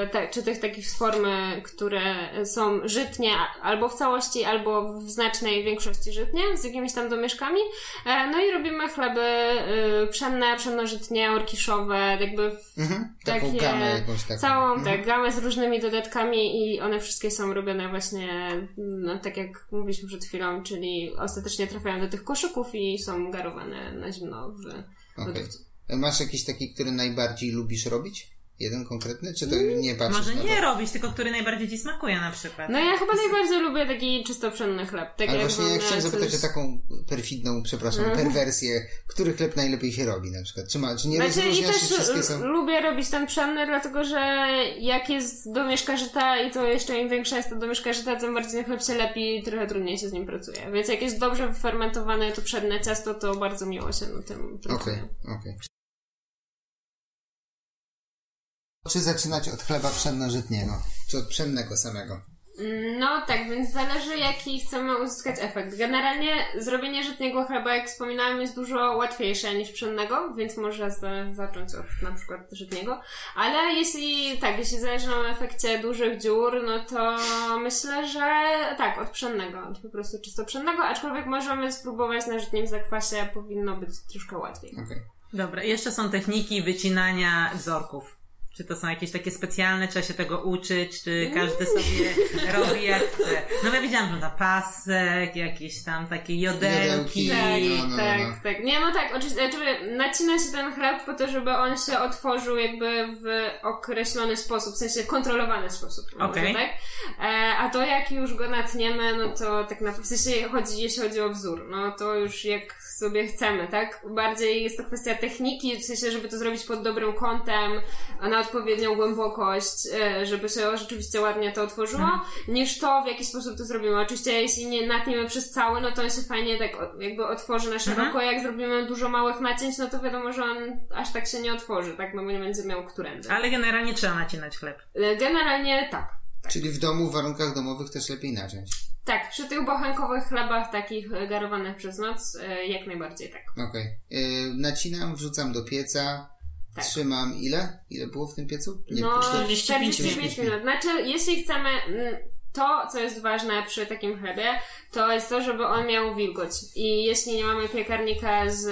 e, 0.00 0.06
te, 0.06 0.28
czy 0.28 0.42
tych 0.42 0.60
takich 0.60 0.88
z 0.90 0.98
formy, 0.98 1.62
które 1.64 2.14
są 2.44 2.88
żytnie 2.88 3.30
albo 3.62 3.88
w 3.88 3.94
całości, 3.94 4.44
albo 4.44 5.00
w 5.00 5.10
znacznej 5.10 5.64
większości 5.64 6.12
żytnie, 6.12 6.42
z 6.56 6.64
jakimiś 6.64 6.92
tam 6.92 7.08
domieszkami. 7.08 7.60
E, 8.06 8.30
No 8.30 8.40
i 8.40 8.50
robimy 8.50 8.88
chleby 8.88 9.20
e, 9.20 10.06
pszenne, 10.06 10.56
pszennożytnie, 10.56 11.32
orkiszowe, 11.32 12.18
jakby 12.20 12.56
Mhm. 12.78 13.14
Taką 13.24 13.46
takie, 13.46 13.60
gamę 13.60 13.90
jakąś 13.90 14.22
taką. 14.22 14.40
całą 14.40 14.74
Mhm. 14.74 14.84
tak, 14.84 15.06
gamę 15.06 15.32
z 15.32 15.38
różnymi 15.38 15.80
dodatkami 15.80 16.74
i 16.74 16.80
one 16.80 17.00
wszystkie 17.00 17.30
są 17.30 17.54
robione 17.54 17.88
właśnie, 17.88 18.28
no, 18.76 19.18
tak 19.18 19.36
jak 19.36 19.66
mówiliśmy 19.72 20.08
przed 20.08 20.24
chwilą, 20.24 20.62
czyli 20.62 21.12
ostatecznie 21.18 21.66
trafiają 21.66 22.00
do 22.00 22.08
tych 22.08 22.24
koszyków 22.24 22.74
i 22.74 22.98
są 22.98 23.30
garowane 23.30 23.92
na 23.92 24.12
zimno 24.12 24.48
w 24.48 24.91
Okej. 25.16 25.34
lodówce. 25.34 25.58
Masz 25.88 26.20
jakiś 26.20 26.44
taki, 26.44 26.74
który 26.74 26.92
najbardziej 26.92 27.50
lubisz 27.50 27.86
robić? 27.86 28.31
Jeden 28.62 28.84
konkretny? 28.84 29.34
Czy 29.34 29.46
to 29.46 29.56
nie 29.56 29.94
patrzysz 29.94 30.18
Może 30.26 30.34
na 30.34 30.42
nie 30.42 30.56
to? 30.56 30.62
robić, 30.62 30.90
tylko 30.90 31.08
który 31.08 31.30
najbardziej 31.30 31.68
ci 31.68 31.78
smakuje 31.78 32.20
na 32.20 32.30
przykład. 32.30 32.68
No 32.70 32.78
ja 32.78 32.98
chyba 32.98 33.12
najbardziej 33.14 33.60
lubię 33.60 33.86
taki 33.86 34.24
czysto 34.24 34.50
pszenny 34.50 34.86
chleb. 34.86 35.16
Tak 35.16 35.28
Ale 35.28 35.38
jak 35.38 35.48
właśnie 35.48 35.74
ja 35.74 35.78
chciałem 35.80 36.00
zapytać 36.00 36.30
coś- 36.30 36.44
o 36.44 36.48
taką 36.48 36.80
perfidną, 37.08 37.62
przepraszam, 37.62 38.04
perwersję, 38.04 38.86
który 39.06 39.32
chleb 39.32 39.56
najlepiej 39.56 39.92
się 39.92 40.04
robi 40.06 40.30
na 40.30 40.42
przykład? 40.42 40.68
Czy, 40.68 40.78
ma, 40.78 40.96
czy 40.96 41.08
nie 41.08 41.16
Znaczy 41.16 41.32
i 41.32 41.36
rozróżniasz, 41.42 41.70
też 41.80 41.88
czy 41.88 41.94
wszystkie 41.94 42.22
są... 42.22 42.44
lubię 42.46 42.80
robić 42.80 43.08
ten 43.10 43.26
pszenny, 43.26 43.66
dlatego 43.66 44.04
że 44.04 44.46
jak 44.78 45.10
jest 45.10 45.52
domieszka 45.52 45.96
żyta 45.96 46.40
i 46.40 46.50
to 46.50 46.66
jeszcze 46.66 46.98
im 46.98 47.08
większa 47.08 47.36
jest 47.36 47.48
to 47.48 47.56
domieszka 47.56 47.92
żyta, 47.92 48.16
tym 48.16 48.34
bardziej 48.34 48.52
ten 48.52 48.64
chleb 48.64 48.82
się 48.84 48.94
lepi 48.94 49.36
i 49.38 49.42
trochę 49.42 49.66
trudniej 49.66 49.98
się 49.98 50.08
z 50.08 50.12
nim 50.12 50.26
pracuje. 50.26 50.58
Więc 50.72 50.88
jak 50.88 51.02
jest 51.02 51.18
dobrze 51.18 51.48
wyfermentowane 51.48 52.32
to 52.32 52.42
pszenne 52.42 52.80
ciasto, 52.80 53.14
to 53.14 53.34
bardzo 53.36 53.66
miło 53.66 53.92
się 53.92 54.06
na 54.06 54.22
tym 54.22 54.58
pracuje. 54.58 54.96
Okej, 55.22 55.36
okej. 55.40 55.71
Czy 58.88 59.00
zaczynać 59.00 59.48
od 59.48 59.62
chleba 59.62 59.90
pszennożytniego? 59.90 60.72
Czy 61.10 61.18
od 61.18 61.28
pszennego 61.28 61.76
samego? 61.76 62.20
No 62.98 63.22
tak, 63.26 63.48
więc 63.50 63.72
zależy 63.72 64.16
jaki 64.18 64.60
chcemy 64.60 65.02
uzyskać 65.02 65.36
efekt. 65.40 65.78
Generalnie 65.78 66.32
zrobienie 66.58 67.04
żytniego 67.04 67.44
chleba, 67.44 67.76
jak 67.76 67.88
wspominałem, 67.88 68.40
jest 68.40 68.54
dużo 68.54 68.96
łatwiejsze 68.96 69.54
niż 69.54 69.70
pszennego, 69.70 70.34
więc 70.34 70.56
można 70.56 70.90
za, 70.90 71.34
zacząć 71.34 71.74
od 71.74 72.02
na 72.02 72.12
przykład 72.16 72.40
żytniego. 72.52 73.00
Ale 73.36 73.72
jeśli 73.72 74.38
tak, 74.38 74.58
jeśli 74.58 74.80
zależy 74.80 75.06
nam 75.06 75.22
na 75.22 75.28
efekcie 75.28 75.78
dużych 75.78 76.20
dziur, 76.20 76.62
no 76.66 76.84
to 76.84 77.16
myślę, 77.58 78.08
że 78.08 78.44
tak, 78.78 79.02
od 79.02 79.10
pszennego, 79.10 79.68
od 79.68 79.78
po 79.78 79.88
prostu 79.88 80.18
czysto 80.24 80.44
pszennego, 80.44 80.84
aczkolwiek 80.84 81.26
możemy 81.26 81.72
spróbować 81.72 82.26
na 82.26 82.38
żytnim 82.38 82.66
zakwasie, 82.66 83.28
powinno 83.34 83.76
być 83.76 83.90
troszkę 84.12 84.38
łatwiej. 84.38 84.72
Okej. 84.72 85.02
Dobra, 85.32 85.62
jeszcze 85.62 85.92
są 85.92 86.10
techniki 86.10 86.62
wycinania 86.62 87.50
wzorków. 87.54 88.21
Czy 88.56 88.64
to 88.64 88.76
są 88.76 88.88
jakieś 88.88 89.10
takie 89.10 89.30
specjalne, 89.30 89.88
trzeba 89.88 90.06
się 90.06 90.14
tego 90.14 90.38
uczyć, 90.38 91.02
czy 91.02 91.30
każdy 91.34 91.66
sobie 91.66 92.14
robi 92.52 92.84
jak 92.84 93.02
chce. 93.02 93.42
No 93.64 93.74
ja 93.74 93.80
widziałam, 93.80 94.10
że 94.14 94.16
na 94.20 94.30
pasek, 94.30 95.36
jakieś 95.36 95.84
tam 95.84 96.06
takie 96.06 96.40
jodelki. 96.40 97.26
Jodelki. 97.26 97.78
Tak, 97.78 97.88
No, 97.88 97.88
no, 97.88 97.96
tak, 97.96 98.18
no. 98.20 98.34
tak. 98.42 98.64
Nie, 98.64 98.80
no 98.80 98.92
tak, 98.92 99.12
oczywiście, 99.16 99.50
znaczy, 99.50 99.90
nacina 99.96 100.38
się 100.38 100.52
ten 100.52 100.74
chleb 100.74 101.04
po 101.06 101.14
to, 101.14 101.28
żeby 101.28 101.50
on 101.50 101.78
się 101.78 101.98
otworzył 101.98 102.56
jakby 102.56 103.06
w 103.22 103.50
określony 103.62 104.36
sposób, 104.36 104.74
w 104.74 104.78
sensie 104.78 105.04
kontrolowany 105.04 105.70
sposób. 105.70 106.04
może, 106.18 106.30
Okej. 106.30 106.54
Tak? 106.54 106.68
E, 107.20 107.56
a 107.58 107.70
to 107.70 107.86
jak 107.86 108.10
już 108.10 108.34
go 108.34 108.48
natniemy, 108.48 109.16
no 109.16 109.28
to 109.28 109.64
tak 109.64 109.80
naprawdę, 109.80 110.02
w 110.02 110.18
sensie 110.18 110.48
chodzi, 110.48 110.82
jeśli 110.82 111.02
chodzi 111.02 111.20
o 111.20 111.28
wzór, 111.28 111.66
no 111.70 111.90
to 111.92 112.14
już 112.14 112.44
jak 112.44 112.82
sobie 112.98 113.26
chcemy, 113.26 113.68
tak? 113.70 114.02
Bardziej 114.10 114.64
jest 114.64 114.76
to 114.76 114.84
kwestia 114.84 115.14
techniki, 115.14 115.78
w 115.78 115.84
sensie, 115.84 116.10
żeby 116.10 116.28
to 116.28 116.38
zrobić 116.38 116.64
pod 116.64 116.82
dobrym 116.82 117.12
kątem, 117.12 117.72
a 118.20 118.28
na 118.28 118.41
odpowiednią 118.42 118.94
głębokość, 118.94 119.86
e, 119.94 120.26
żeby 120.26 120.48
się 120.48 120.76
rzeczywiście 120.76 121.20
ładnie 121.20 121.52
to 121.52 121.62
otworzyło, 121.62 122.08
niż 122.48 122.78
to, 122.78 123.02
w 123.02 123.06
jaki 123.06 123.24
sposób 123.24 123.58
to 123.58 123.64
zrobimy. 123.64 124.00
Oczywiście, 124.00 124.32
jeśli 124.32 124.66
nie 124.66 124.86
natniemy 124.86 125.28
przez 125.28 125.50
cały, 125.50 125.80
no 125.80 125.92
to 125.92 126.02
on 126.02 126.10
się 126.10 126.22
fajnie 126.22 126.58
tak 126.58 126.70
jakby 126.98 127.26
otworzy 127.26 127.70
na 127.70 127.78
szeroko. 127.78 128.20
Jak 128.22 128.42
zrobimy 128.42 128.86
dużo 128.86 129.08
małych 129.08 129.40
nacięć, 129.40 129.78
no 129.78 129.90
to 129.90 130.00
wiadomo, 130.00 130.32
że 130.32 130.44
on 130.44 130.56
aż 130.94 131.12
tak 131.12 131.26
się 131.26 131.40
nie 131.40 131.52
otworzy, 131.54 131.96
tak? 131.96 132.14
No 132.14 132.22
bo 132.24 132.30
nie 132.30 132.38
będzie 132.38 132.64
miał 132.64 132.86
którędy. 132.86 133.30
Ale 133.30 133.50
generalnie 133.50 133.94
trzeba 133.94 134.14
nacinać 134.14 134.58
chleb. 134.58 134.82
E, 134.94 135.16
Generalnie 135.16 135.88
tak. 135.90 136.08
Czyli 136.48 136.70
w 136.70 136.78
domu, 136.78 137.10
w 137.10 137.12
warunkach 137.12 137.54
domowych 137.54 137.90
też 137.90 138.08
lepiej 138.08 138.32
naciąć. 138.32 138.70
Tak, 139.04 139.30
przy 139.30 139.48
tych 139.48 139.64
bochenkowych 139.64 140.24
chlebach, 140.24 140.72
takich 140.72 141.12
e, 141.12 141.26
garowanych 141.26 141.76
przez 141.76 141.98
noc, 141.98 142.38
jak 142.68 142.86
najbardziej 142.86 143.30
tak. 143.30 143.68
Okej. 143.68 143.86
Yy, 144.10 144.20
nacinam, 144.56 145.14
wrzucam 145.14 145.52
do 145.52 145.64
pieca, 145.64 146.28
Tak. 146.74 146.84
trzymam 146.84 147.34
ile? 147.34 147.78
Ile 147.90 148.06
było 148.06 148.26
w 148.26 148.34
tym 148.34 148.46
piecu? 148.46 148.82
No, 148.90 149.20
45 149.22 149.94
45 149.94 150.38
minut. 150.38 150.62
Znaczy, 150.62 150.88
jeśli 151.04 151.42
chcemy, 151.44 151.68
mm, 151.68 152.16
to 152.52 152.86
co 152.92 153.00
jest 153.00 153.22
ważne 153.22 153.62
przy 153.62 153.86
takim 153.86 154.18
chlebie, 154.18 154.44
to 154.92 155.12
jest 155.12 155.28
to, 155.28 155.42
żeby 155.42 155.66
on 155.66 155.86
miał 155.86 156.14
wilgoć. 156.14 156.50
I 156.74 157.04
jeśli 157.04 157.36
nie 157.36 157.44
mamy 157.44 157.68
piekarnika 157.68 158.50
z 158.50 158.66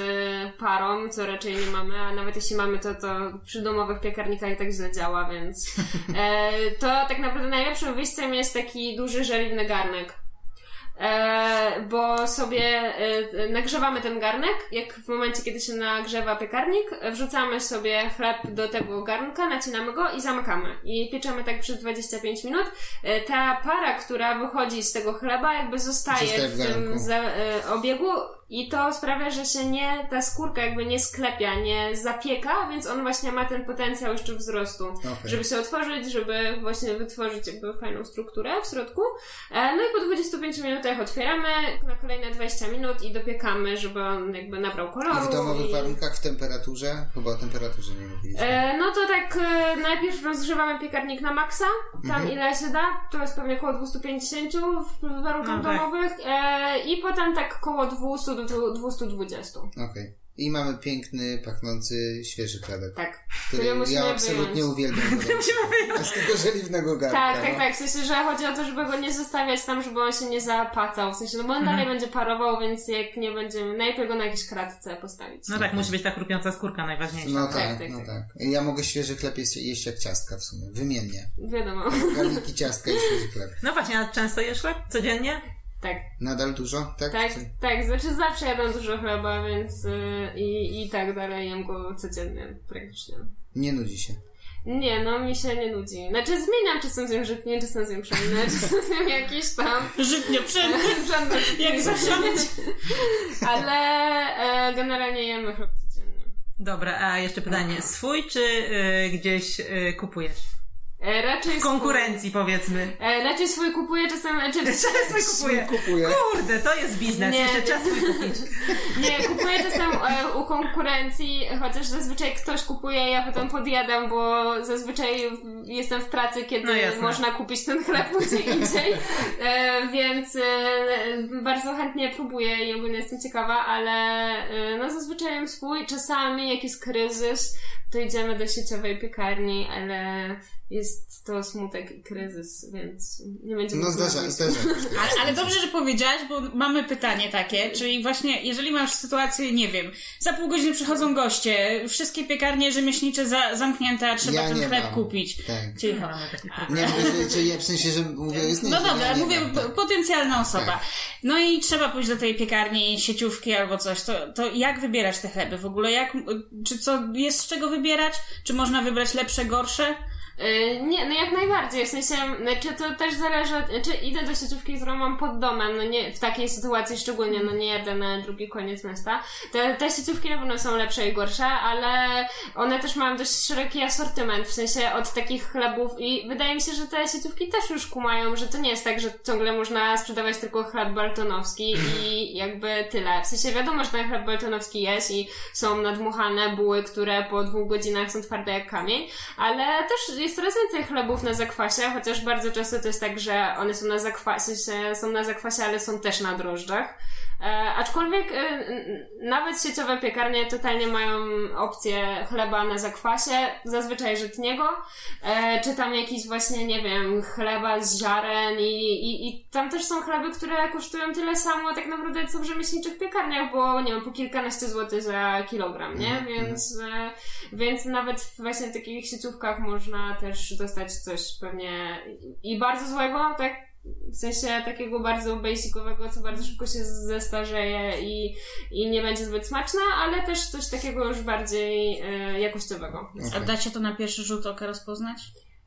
parą, 0.59 1.09
co 1.09 1.27
raczej 1.27 1.57
nie 1.57 1.67
mamy, 1.67 1.99
a 1.99 2.15
nawet 2.15 2.37
jeśli 2.37 2.57
mamy 2.57 2.79
to, 2.79 2.95
to 2.95 3.09
przy 3.45 3.63
domowych 3.63 4.01
piekarnikach 4.01 4.53
i 4.53 4.57
tak 4.57 4.71
źle 4.71 4.93
działa, 4.93 5.31
więc 5.31 5.77
e, 6.17 6.51
to 6.71 6.87
tak 6.87 7.19
naprawdę 7.19 7.49
najlepszym 7.49 7.95
wyjściem 7.95 8.35
jest 8.35 8.55
taki 8.55 8.97
duży 8.97 9.25
żeliwny 9.25 9.65
garnek. 9.65 10.20
E, 11.01 11.81
bo 11.89 12.29
sobie 12.29 12.65
e, 12.65 13.49
nagrzewamy 13.49 14.01
ten 14.01 14.21
garnek, 14.21 14.69
jak 14.73 14.95
w 14.95 15.09
momencie, 15.09 15.43
kiedy 15.43 15.61
się 15.61 15.73
nagrzewa 15.73 16.37
piekarnik, 16.37 16.91
wrzucamy 17.13 17.61
sobie 17.61 18.11
chleb 18.17 18.37
do 18.45 18.69
tego 18.69 19.03
garnka, 19.03 19.49
nacinamy 19.49 19.93
go 19.93 20.11
i 20.11 20.21
zamykamy. 20.21 20.69
I 20.85 21.11
pieczemy 21.11 21.45
tak 21.45 21.61
przez 21.61 21.81
25 21.81 22.45
minut. 22.45 22.65
E, 23.03 23.21
ta 23.21 23.61
para, 23.65 23.95
która 23.99 24.39
wychodzi 24.39 24.83
z 24.83 24.93
tego 24.93 25.13
chleba, 25.13 25.55
jakby 25.55 25.79
zostaje 25.79 26.49
w 26.49 26.51
w 26.51 26.67
tym 26.67 26.99
za, 26.99 27.17
e, 27.17 27.69
obiegu 27.75 28.11
i 28.51 28.69
to 28.69 28.95
sprawia, 28.95 29.31
że 29.31 29.45
się 29.45 29.65
nie, 29.65 30.07
ta 30.11 30.23
skórka 30.23 30.63
jakby 30.65 30.87
nie 30.87 31.01
sklepia, 31.01 31.55
nie 31.55 31.97
zapieka, 31.97 32.69
więc 32.71 32.87
on 32.87 33.03
właśnie 33.03 33.33
ma 33.33 33.45
ten 33.45 33.65
potencjał 33.65 34.13
jeszcze 34.13 34.35
wzrostu, 34.35 34.89
Okej. 34.89 35.07
żeby 35.25 35.45
się 35.45 35.59
otworzyć, 35.61 36.13
żeby 36.13 36.57
właśnie 36.61 36.95
wytworzyć 36.95 37.47
jakby 37.47 37.75
fajną 37.75 38.05
strukturę 38.05 38.51
w 38.65 38.67
środku. 38.71 39.03
E, 39.51 39.77
No 39.77 39.83
i 39.83 39.87
po 40.01 40.07
25 40.07 40.59
minutach 40.59 41.01
otwieramy 41.01 41.49
na 41.87 41.97
kolejne 41.97 42.31
20 42.31 42.69
minut 42.69 43.03
i 43.03 43.13
dopiekamy, 43.13 43.77
żeby 43.77 44.03
on 44.03 44.35
jakby 44.35 44.61
nabrał 44.61 44.89
I 44.89 44.93
koloru. 44.93 45.21
w 45.27 45.33
domowych 45.33 45.69
i- 45.71 45.73
warunkach 45.73 46.17
w 46.17 46.21
temperaturze? 46.23 47.07
Chyba 47.15 47.31
o 47.31 47.35
temperaturze 47.35 47.93
nie 48.01 48.07
mówiliśmy. 48.07 48.47
E, 48.47 48.79
no 48.79 48.85
to 48.91 49.01
tak 49.09 49.37
e, 49.37 49.77
najpierw 49.77 50.25
rozgrzewamy 50.25 50.79
piekarnik 50.81 51.21
na 51.21 51.33
maksa, 51.35 51.65
tam 52.09 52.17
Mhm. 52.21 52.31
ile 52.33 52.55
się 52.57 52.67
da, 52.69 52.85
to 53.13 53.19
jest 53.19 53.37
pewnie 53.37 53.57
około 53.57 53.73
250 53.73 54.53
w 55.03 55.23
warunkach 55.23 55.57
No 55.57 55.63
tak. 55.63 55.77
domowych 55.79 56.13
i 56.87 56.97
potem 56.97 57.35
tak 57.35 57.59
około 57.63 57.87
200 57.87 58.40
do 58.47 58.73
dwu- 58.75 58.75
220. 58.79 59.61
Okej. 59.91 60.15
I 60.37 60.51
mamy 60.51 60.79
piękny, 60.79 61.43
pachnący, 61.45 62.23
świeży 62.25 62.59
chlebek. 62.63 62.95
Tak. 62.97 63.25
Który 63.49 63.65
ja 63.91 64.05
absolutnie 64.11 64.55
wyjąć. 64.55 64.73
uwielbiam. 64.73 65.21
Z 66.05 66.13
tego 66.13 66.37
żeliwnego 66.39 66.97
garnka. 66.97 67.19
Tak, 67.35 67.43
tak, 67.43 67.53
no. 67.53 67.59
tak. 67.59 67.75
W 67.75 67.79
sensie, 67.79 68.07
że 68.09 68.15
chodzi 68.15 68.47
o 68.47 68.57
to, 68.57 68.65
żeby 68.65 68.85
go 68.87 68.97
nie 68.97 69.15
zostawiać 69.15 69.65
tam, 69.65 69.83
żeby 69.83 70.01
on 70.03 70.13
się 70.13 70.25
nie 70.25 70.41
zapacał. 70.41 71.13
W 71.15 71.17
sensie, 71.17 71.39
no 71.39 71.45
bo 71.45 71.53
on 71.53 71.59
Mhm. 71.59 71.77
dalej 71.77 71.93
będzie 71.93 72.09
parował, 72.13 72.61
więc 72.61 72.89
jak 72.89 73.17
nie 73.17 73.33
będziemy, 73.33 73.77
najlepiej 73.77 74.09
go 74.09 74.15
na 74.15 74.25
jakiejś 74.25 74.47
kratce 74.47 74.97
postawić. 74.97 75.49
No 75.49 75.59
tak, 75.59 75.73
musi 75.73 75.91
być 75.91 76.03
ta 76.03 76.11
chrupiąca 76.11 76.53
skórka 76.53 76.87
najważniejsza. 76.87 77.31
No 77.31 77.47
tak, 77.47 77.55
Tak, 77.57 77.79
tak, 77.79 77.91
no 77.91 77.99
tak. 77.99 78.07
tak. 78.07 78.25
Ja 78.39 78.63
mogę 78.63 78.85
świeży 78.85 79.17
chleb 79.17 79.39
jeść, 79.39 79.57
jeść 79.57 79.87
jak 79.87 79.99
ciastka 79.99 80.37
w 80.37 80.45
sumie. 80.45 80.67
Wymiennie. 80.73 81.31
Wiadomo. 81.39 81.85
Garniki 82.17 82.55
ciastka 82.55 82.91
i 82.91 82.95
świeży 82.95 83.29
chleb. 83.33 83.51
No 83.63 83.73
właśnie, 83.73 83.99
a 83.99 84.09
często 84.09 84.41
jesz 84.41 84.61
chleb? 84.61 84.77
Codziennie? 84.93 85.41
Tak, 85.81 85.97
Nadal 86.21 86.55
dużo, 86.55 86.95
tak? 86.99 87.13
tak, 87.13 87.35
Czy- 87.35 87.51
tak. 87.61 87.85
Znaczy 87.87 88.15
zawsze 88.15 88.47
jadam 88.47 88.73
dużo 88.73 88.99
chleba, 88.99 89.45
więc 89.49 89.85
yy, 89.85 90.41
i, 90.41 90.83
i 90.87 90.91
tak 90.91 91.15
dalej 91.15 91.49
jem 91.49 91.65
go 91.67 91.95
codziennie 91.95 92.55
praktycznie. 92.69 93.15
Nie 93.57 93.73
nudzi 93.73 93.99
się. 93.99 94.13
Nie, 94.67 95.05
no 95.05 95.19
mi 95.19 95.37
się 95.37 95.57
nie 95.57 95.73
nudzi. 95.77 96.09
Znaczy 96.11 96.27
zmieniam, 96.45 96.81
czasem 96.83 97.09
zjem 97.09 97.25
żytnie, 97.25 97.61
czasem 97.61 97.87
zjem 97.87 98.03
pszenne, 98.03 98.45
czasem 98.45 98.85
zjem 98.87 99.09
jakieś 99.09 99.55
tam 99.55 99.89
Żytnio 99.99 100.43
przed. 100.43 100.63
żadne 101.13 101.37
Jak 101.69 101.83
zaszaleć. 101.83 102.41
Ale 103.49 103.73
e, 104.71 104.75
generalnie 104.75 105.23
jemy 105.23 105.55
chleb 105.55 105.71
codziennie. 105.89 106.25
Dobra, 106.59 106.99
a 107.01 107.19
jeszcze 107.19 107.43
pytanie. 107.43 107.83
Swój 107.83 108.25
czy 108.25 108.41
y, 108.41 109.11
gdzieś 109.19 109.61
y, 109.61 109.95
kupujesz? 109.99 110.39
E, 111.01 111.23
raczej 111.23 111.53
W 111.53 111.63
konkurencji 111.63 112.31
powiedzmy. 112.31 112.93
Swój, 112.95 113.07
e, 113.07 113.25
raczej 113.25 113.49
swój 113.49 113.73
kupuję, 113.73 114.09
czasem... 114.09 114.41
Czy, 114.53 114.65
Czasem 114.65 115.23
swój 115.23 115.51
kupuję. 115.51 115.67
Kupuję. 115.79 116.09
Kurde, 116.09 116.59
to 116.59 116.75
jest 116.75 116.99
biznes. 116.99 117.35
Nie, 117.35 117.41
Jeszcze 117.41 117.63
czas 117.63 117.83
swój 117.83 118.15
kupić. 118.15 118.35
nie, 119.03 119.29
kupuję 119.29 119.59
czasem 119.63 119.91
e, 119.93 120.35
u 120.35 120.45
konkurencji, 120.45 121.47
chociaż 121.61 121.87
zazwyczaj 121.87 122.35
ktoś 122.35 122.63
kupuje, 122.63 123.11
ja 123.11 123.23
potem 123.23 123.49
podjadam, 123.49 124.09
bo 124.09 124.45
zazwyczaj 124.65 125.31
jestem 125.65 126.01
w 126.01 126.09
pracy, 126.09 126.45
kiedy 126.45 126.67
No 126.67 127.03
można 127.03 127.31
kupić 127.31 127.65
ten 127.65 127.85
chleb 127.85 128.07
gdzie 128.27 128.39
indziej, 128.39 128.93
e, 129.43 129.89
więc 129.93 130.37
e, 130.37 130.43
bardzo 131.43 131.75
chętnie 131.75 132.13
próbuję 132.17 132.65
i 132.65 132.75
ogólnie 132.75 132.99
jestem 132.99 133.21
ciekawa, 133.21 133.67
ale 133.67 133.91
e, 134.49 134.79
no 134.79 134.91
zazwyczaj 134.91 135.35
jem 135.35 135.49
swój. 135.49 135.87
Czasami 135.87 136.55
jak 136.55 136.65
jest 136.65 136.85
kryzys, 136.85 137.59
to 137.93 137.99
idziemy 137.99 138.39
do 138.39 138.47
sieciowej 138.47 138.99
piekarni, 138.99 139.69
ale 139.77 140.29
jest 140.71 140.90
jest 140.91 141.25
to 141.25 141.45
smutek 141.45 141.91
i 141.99 142.03
kryzys, 142.03 142.73
więc 142.73 143.23
nie 143.43 143.57
będzie 143.57 143.77
No 143.77 143.91
zdarza, 143.91 144.31
zdarza. 144.31 144.61
Ale, 145.01 145.11
ale 145.23 145.35
dobrze, 145.35 145.61
że 145.61 145.69
powiedziałaś, 145.69 146.21
bo 146.29 146.41
mamy 146.41 146.85
pytanie 146.85 147.29
takie, 147.29 147.71
czyli 147.71 148.03
właśnie 148.03 148.43
jeżeli 148.43 148.71
masz 148.73 148.93
sytuację, 148.93 149.53
nie 149.53 149.69
wiem, 149.69 149.93
za 150.21 150.33
pół 150.33 150.49
godziny 150.49 150.75
przychodzą 150.75 151.15
goście, 151.15 151.85
wszystkie 151.89 152.25
piekarnie 152.25 152.73
rzemieślnicze 152.73 153.29
za, 153.29 153.57
zamknięte, 153.57 154.11
a 154.11 154.17
trzeba 154.17 154.43
Ja 154.43 154.49
ten 154.49 154.61
nie 154.61 154.67
chleb 154.67 154.85
mam. 154.85 154.95
kupić. 154.95 155.37
Tak. 155.47 155.79
Cicho. 155.81 156.09
Problemów. 156.67 156.97
Nie, 156.97 157.31
że, 157.31 157.53
że, 157.53 157.59
w 157.59 157.63
sensie, 157.65 157.91
że 157.91 158.03
mówię, 158.03 158.39
jest 158.39 158.63
nie, 158.63 158.71
No 158.71 158.77
dobra, 158.83 159.07
ja 159.07 159.13
nie 159.13 159.23
mówię 159.23 159.41
mam, 159.41 159.55
tak. 159.55 159.75
potencjalna 159.75 160.41
osoba. 160.41 160.67
Tak. 160.67 160.81
No 161.23 161.39
i 161.39 161.61
trzeba 161.61 161.89
pójść 161.89 162.09
do 162.09 162.17
tej 162.17 162.35
piekarni, 162.35 163.01
sieciówki 163.01 163.55
albo 163.55 163.79
coś. 163.79 164.03
To, 164.03 164.33
to 164.33 164.51
jak 164.55 164.81
wybierać 164.81 165.19
te 165.19 165.29
chleby? 165.29 165.59
W 165.59 165.67
ogóle 165.67 165.93
jak, 165.93 166.17
czy 166.67 166.79
co, 166.79 167.03
jest 167.13 167.41
z 167.41 167.47
czego 167.47 167.69
wybierać? 167.69 168.15
Czy 168.45 168.55
można 168.55 168.83
wybrać 168.83 169.15
lepsze, 169.15 169.45
gorsze? 169.45 169.95
Yy, 170.41 170.81
Nie, 170.81 171.07
no 171.07 171.15
jak 171.15 171.33
najbardziej, 171.33 171.87
w 171.87 171.89
sensie, 171.89 172.15
znaczy 172.43 172.75
to 172.79 172.95
też 172.95 173.15
zależy, 173.15 173.55
czy 173.85 173.95
idę 173.95 174.23
do 174.23 174.35
sieciówki, 174.35 174.77
którą 174.77 174.95
mam 174.97 175.19
pod 175.19 175.39
domem, 175.39 175.77
no 175.77 175.83
nie, 175.83 176.13
w 176.13 176.19
takiej 176.19 176.49
sytuacji 176.49 176.99
szczególnie, 176.99 177.41
no 177.43 177.53
nie 177.53 177.67
jadę 177.67 177.95
na 177.95 178.21
drugi 178.21 178.49
koniec 178.49 178.85
miasta. 178.85 179.23
Te, 179.53 179.75
te 179.75 179.91
sieciówki 179.91 180.31
na 180.31 180.39
pewno 180.39 180.59
są 180.59 180.77
lepsze 180.77 181.09
i 181.09 181.13
gorsze, 181.13 181.47
ale 181.47 181.89
one 182.55 182.79
też 182.79 182.97
mają 182.97 183.17
dość 183.17 183.47
szeroki 183.47 183.83
asortyment, 183.83 184.47
w 184.49 184.53
sensie 184.53 184.93
od 184.93 185.13
takich 185.13 185.53
chlebów 185.53 185.93
i 185.99 186.29
wydaje 186.29 186.55
mi 186.55 186.61
się, 186.61 186.73
że 186.73 186.87
te 186.87 187.09
sieciówki 187.09 187.49
też 187.49 187.71
już 187.71 187.87
kumają, 187.87 188.37
że 188.37 188.47
to 188.47 188.59
nie 188.59 188.71
jest 188.71 188.85
tak, 188.85 189.01
że 189.01 189.13
ciągle 189.27 189.53
można 189.53 189.97
sprzedawać 189.97 190.37
tylko 190.37 190.65
chleb 190.65 190.89
baltonowski 190.89 191.75
i 192.05 192.37
jakby 192.37 192.85
tyle. 192.91 193.23
W 193.23 193.27
sensie 193.27 193.59
wiadomo, 193.59 193.85
że 193.85 193.91
ten 193.91 194.09
chleb 194.09 194.27
baltonowski 194.27 194.83
jest 194.83 195.11
i 195.11 195.29
są 195.53 195.77
nadmuchane 195.83 196.57
buły, 196.57 196.83
które 196.83 197.25
po 197.31 197.45
dwóch 197.45 197.69
godzinach 197.69 198.13
są 198.13 198.23
twarde 198.23 198.53
jak 198.53 198.71
kamień, 198.71 199.09
ale 199.37 199.65
też 199.65 200.19
jest 200.19 200.30
coraz 200.37 200.55
więcej 200.55 200.85
chlebów 200.85 201.23
na 201.23 201.35
zakwasie, 201.35 201.83
chociaż 201.95 202.25
bardzo 202.25 202.53
często 202.53 202.79
to 202.81 202.87
jest 202.87 203.01
tak, 203.01 203.21
że 203.21 203.55
one 203.59 203.75
są 203.75 203.87
na 203.87 203.99
zakwasie, 203.99 204.53
są 204.95 205.13
na 205.13 205.25
zakwasie, 205.25 205.65
ale 205.65 205.81
są 205.81 206.01
też 206.01 206.21
na 206.21 206.39
drożdżach. 206.39 206.99
E, 207.43 207.75
aczkolwiek 207.75 208.33
e, 208.33 208.65
nawet 209.23 209.63
sieciowe 209.63 209.99
piekarnie 209.99 210.47
totalnie 210.47 210.87
mają 210.87 211.19
opcję 211.57 212.27
chleba 212.29 212.65
na 212.65 212.79
zakwasie, 212.79 213.33
zazwyczaj 213.65 214.17
żytniego, 214.17 214.69
e, 215.23 215.61
czy 215.61 215.77
tam 215.77 215.95
jakiś 215.95 216.27
właśnie, 216.27 216.67
nie 216.67 216.83
wiem, 216.83 217.23
chleba 217.23 217.81
z 217.81 217.99
ziaren 217.99 218.59
i, 218.59 218.83
i, 219.11 219.29
i 219.29 219.45
tam 219.51 219.71
też 219.71 219.85
są 219.85 220.03
chleby, 220.03 220.31
które 220.31 220.69
kosztują 220.69 221.13
tyle 221.13 221.37
samo 221.37 221.75
tak 221.75 221.87
naprawdę 221.87 222.27
co 222.27 222.39
w 222.39 222.45
rzemieślniczych 222.45 222.99
piekarniach, 222.99 223.53
bo 223.53 223.81
nie 223.81 223.93
wiem, 223.93 224.05
po 224.05 224.11
kilkanaście 224.11 224.69
złotych 224.69 225.03
za 225.03 225.43
kilogram, 225.51 225.99
nie? 225.99 226.25
Więc, 226.29 226.79
e, 226.83 227.11
więc 227.53 227.85
nawet 227.85 228.21
w 228.21 228.37
właśnie 228.37 228.73
takich 228.73 229.07
sieciówkach 229.07 229.59
można 229.59 230.17
też 230.21 230.57
dostać 230.57 230.93
coś 230.93 231.21
pewnie 231.41 232.03
i 232.43 232.59
bardzo 232.59 232.87
złego, 232.87 233.35
tak? 233.39 233.70
W 233.85 234.17
sensie 234.17 234.49
takiego 234.65 235.01
bardzo 235.01 235.37
basicowego, 235.37 236.09
co 236.09 236.21
bardzo 236.21 236.45
szybko 236.45 236.67
się 236.67 236.85
zestarzeje 236.85 238.01
i, 238.03 238.37
i 238.71 238.91
nie 238.91 239.03
będzie 239.03 239.27
zbyt 239.27 239.47
smaczne, 239.47 239.81
ale 240.03 240.23
też 240.23 240.47
coś 240.51 240.71
takiego 240.71 241.05
już 241.05 241.21
bardziej 241.21 242.01
e, 242.01 242.41
jakościowego. 242.41 243.13
A 243.37 243.41
da 243.41 243.57
się 243.57 243.71
to 243.71 243.81
na 243.81 243.95
pierwszy 243.95 244.23
rzut 244.23 244.47
oka 244.47 244.67
rozpoznać? 244.67 245.19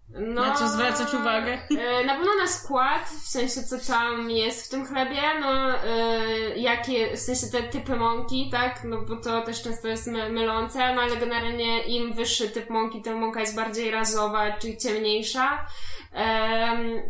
No, 0.09 0.41
Na 0.41 0.55
co 0.55 0.67
zwracać 0.69 1.13
uwagę? 1.13 1.57
e, 1.79 2.05
Na 2.05 2.15
pewno 2.15 2.31
na 2.41 2.47
skład, 2.47 3.09
w 3.23 3.27
sensie 3.27 3.63
co 3.63 3.77
tam 3.93 4.29
jest 4.31 4.67
w 4.67 4.69
tym 4.69 4.85
chlebie, 4.85 5.21
no 5.41 5.69
e, 5.83 6.57
jakie, 6.57 7.17
w 7.17 7.19
sensie 7.19 7.47
te 7.47 7.63
typy 7.63 7.95
mąki, 7.95 8.49
tak, 8.51 8.83
no 8.83 9.01
bo 9.01 9.15
to 9.15 9.41
też 9.41 9.61
często 9.61 9.87
jest 9.87 10.07
my, 10.07 10.29
mylące, 10.29 10.95
no 10.95 11.01
ale 11.01 11.17
generalnie 11.17 11.83
im 11.83 12.13
wyższy 12.13 12.49
typ 12.49 12.69
mąki, 12.69 13.01
tym 13.01 13.17
mąka 13.17 13.39
jest 13.39 13.55
bardziej 13.55 13.91
razowa, 13.91 14.51
czyli 14.57 14.77
ciemniejsza. 14.77 15.67
Em, 16.11 17.01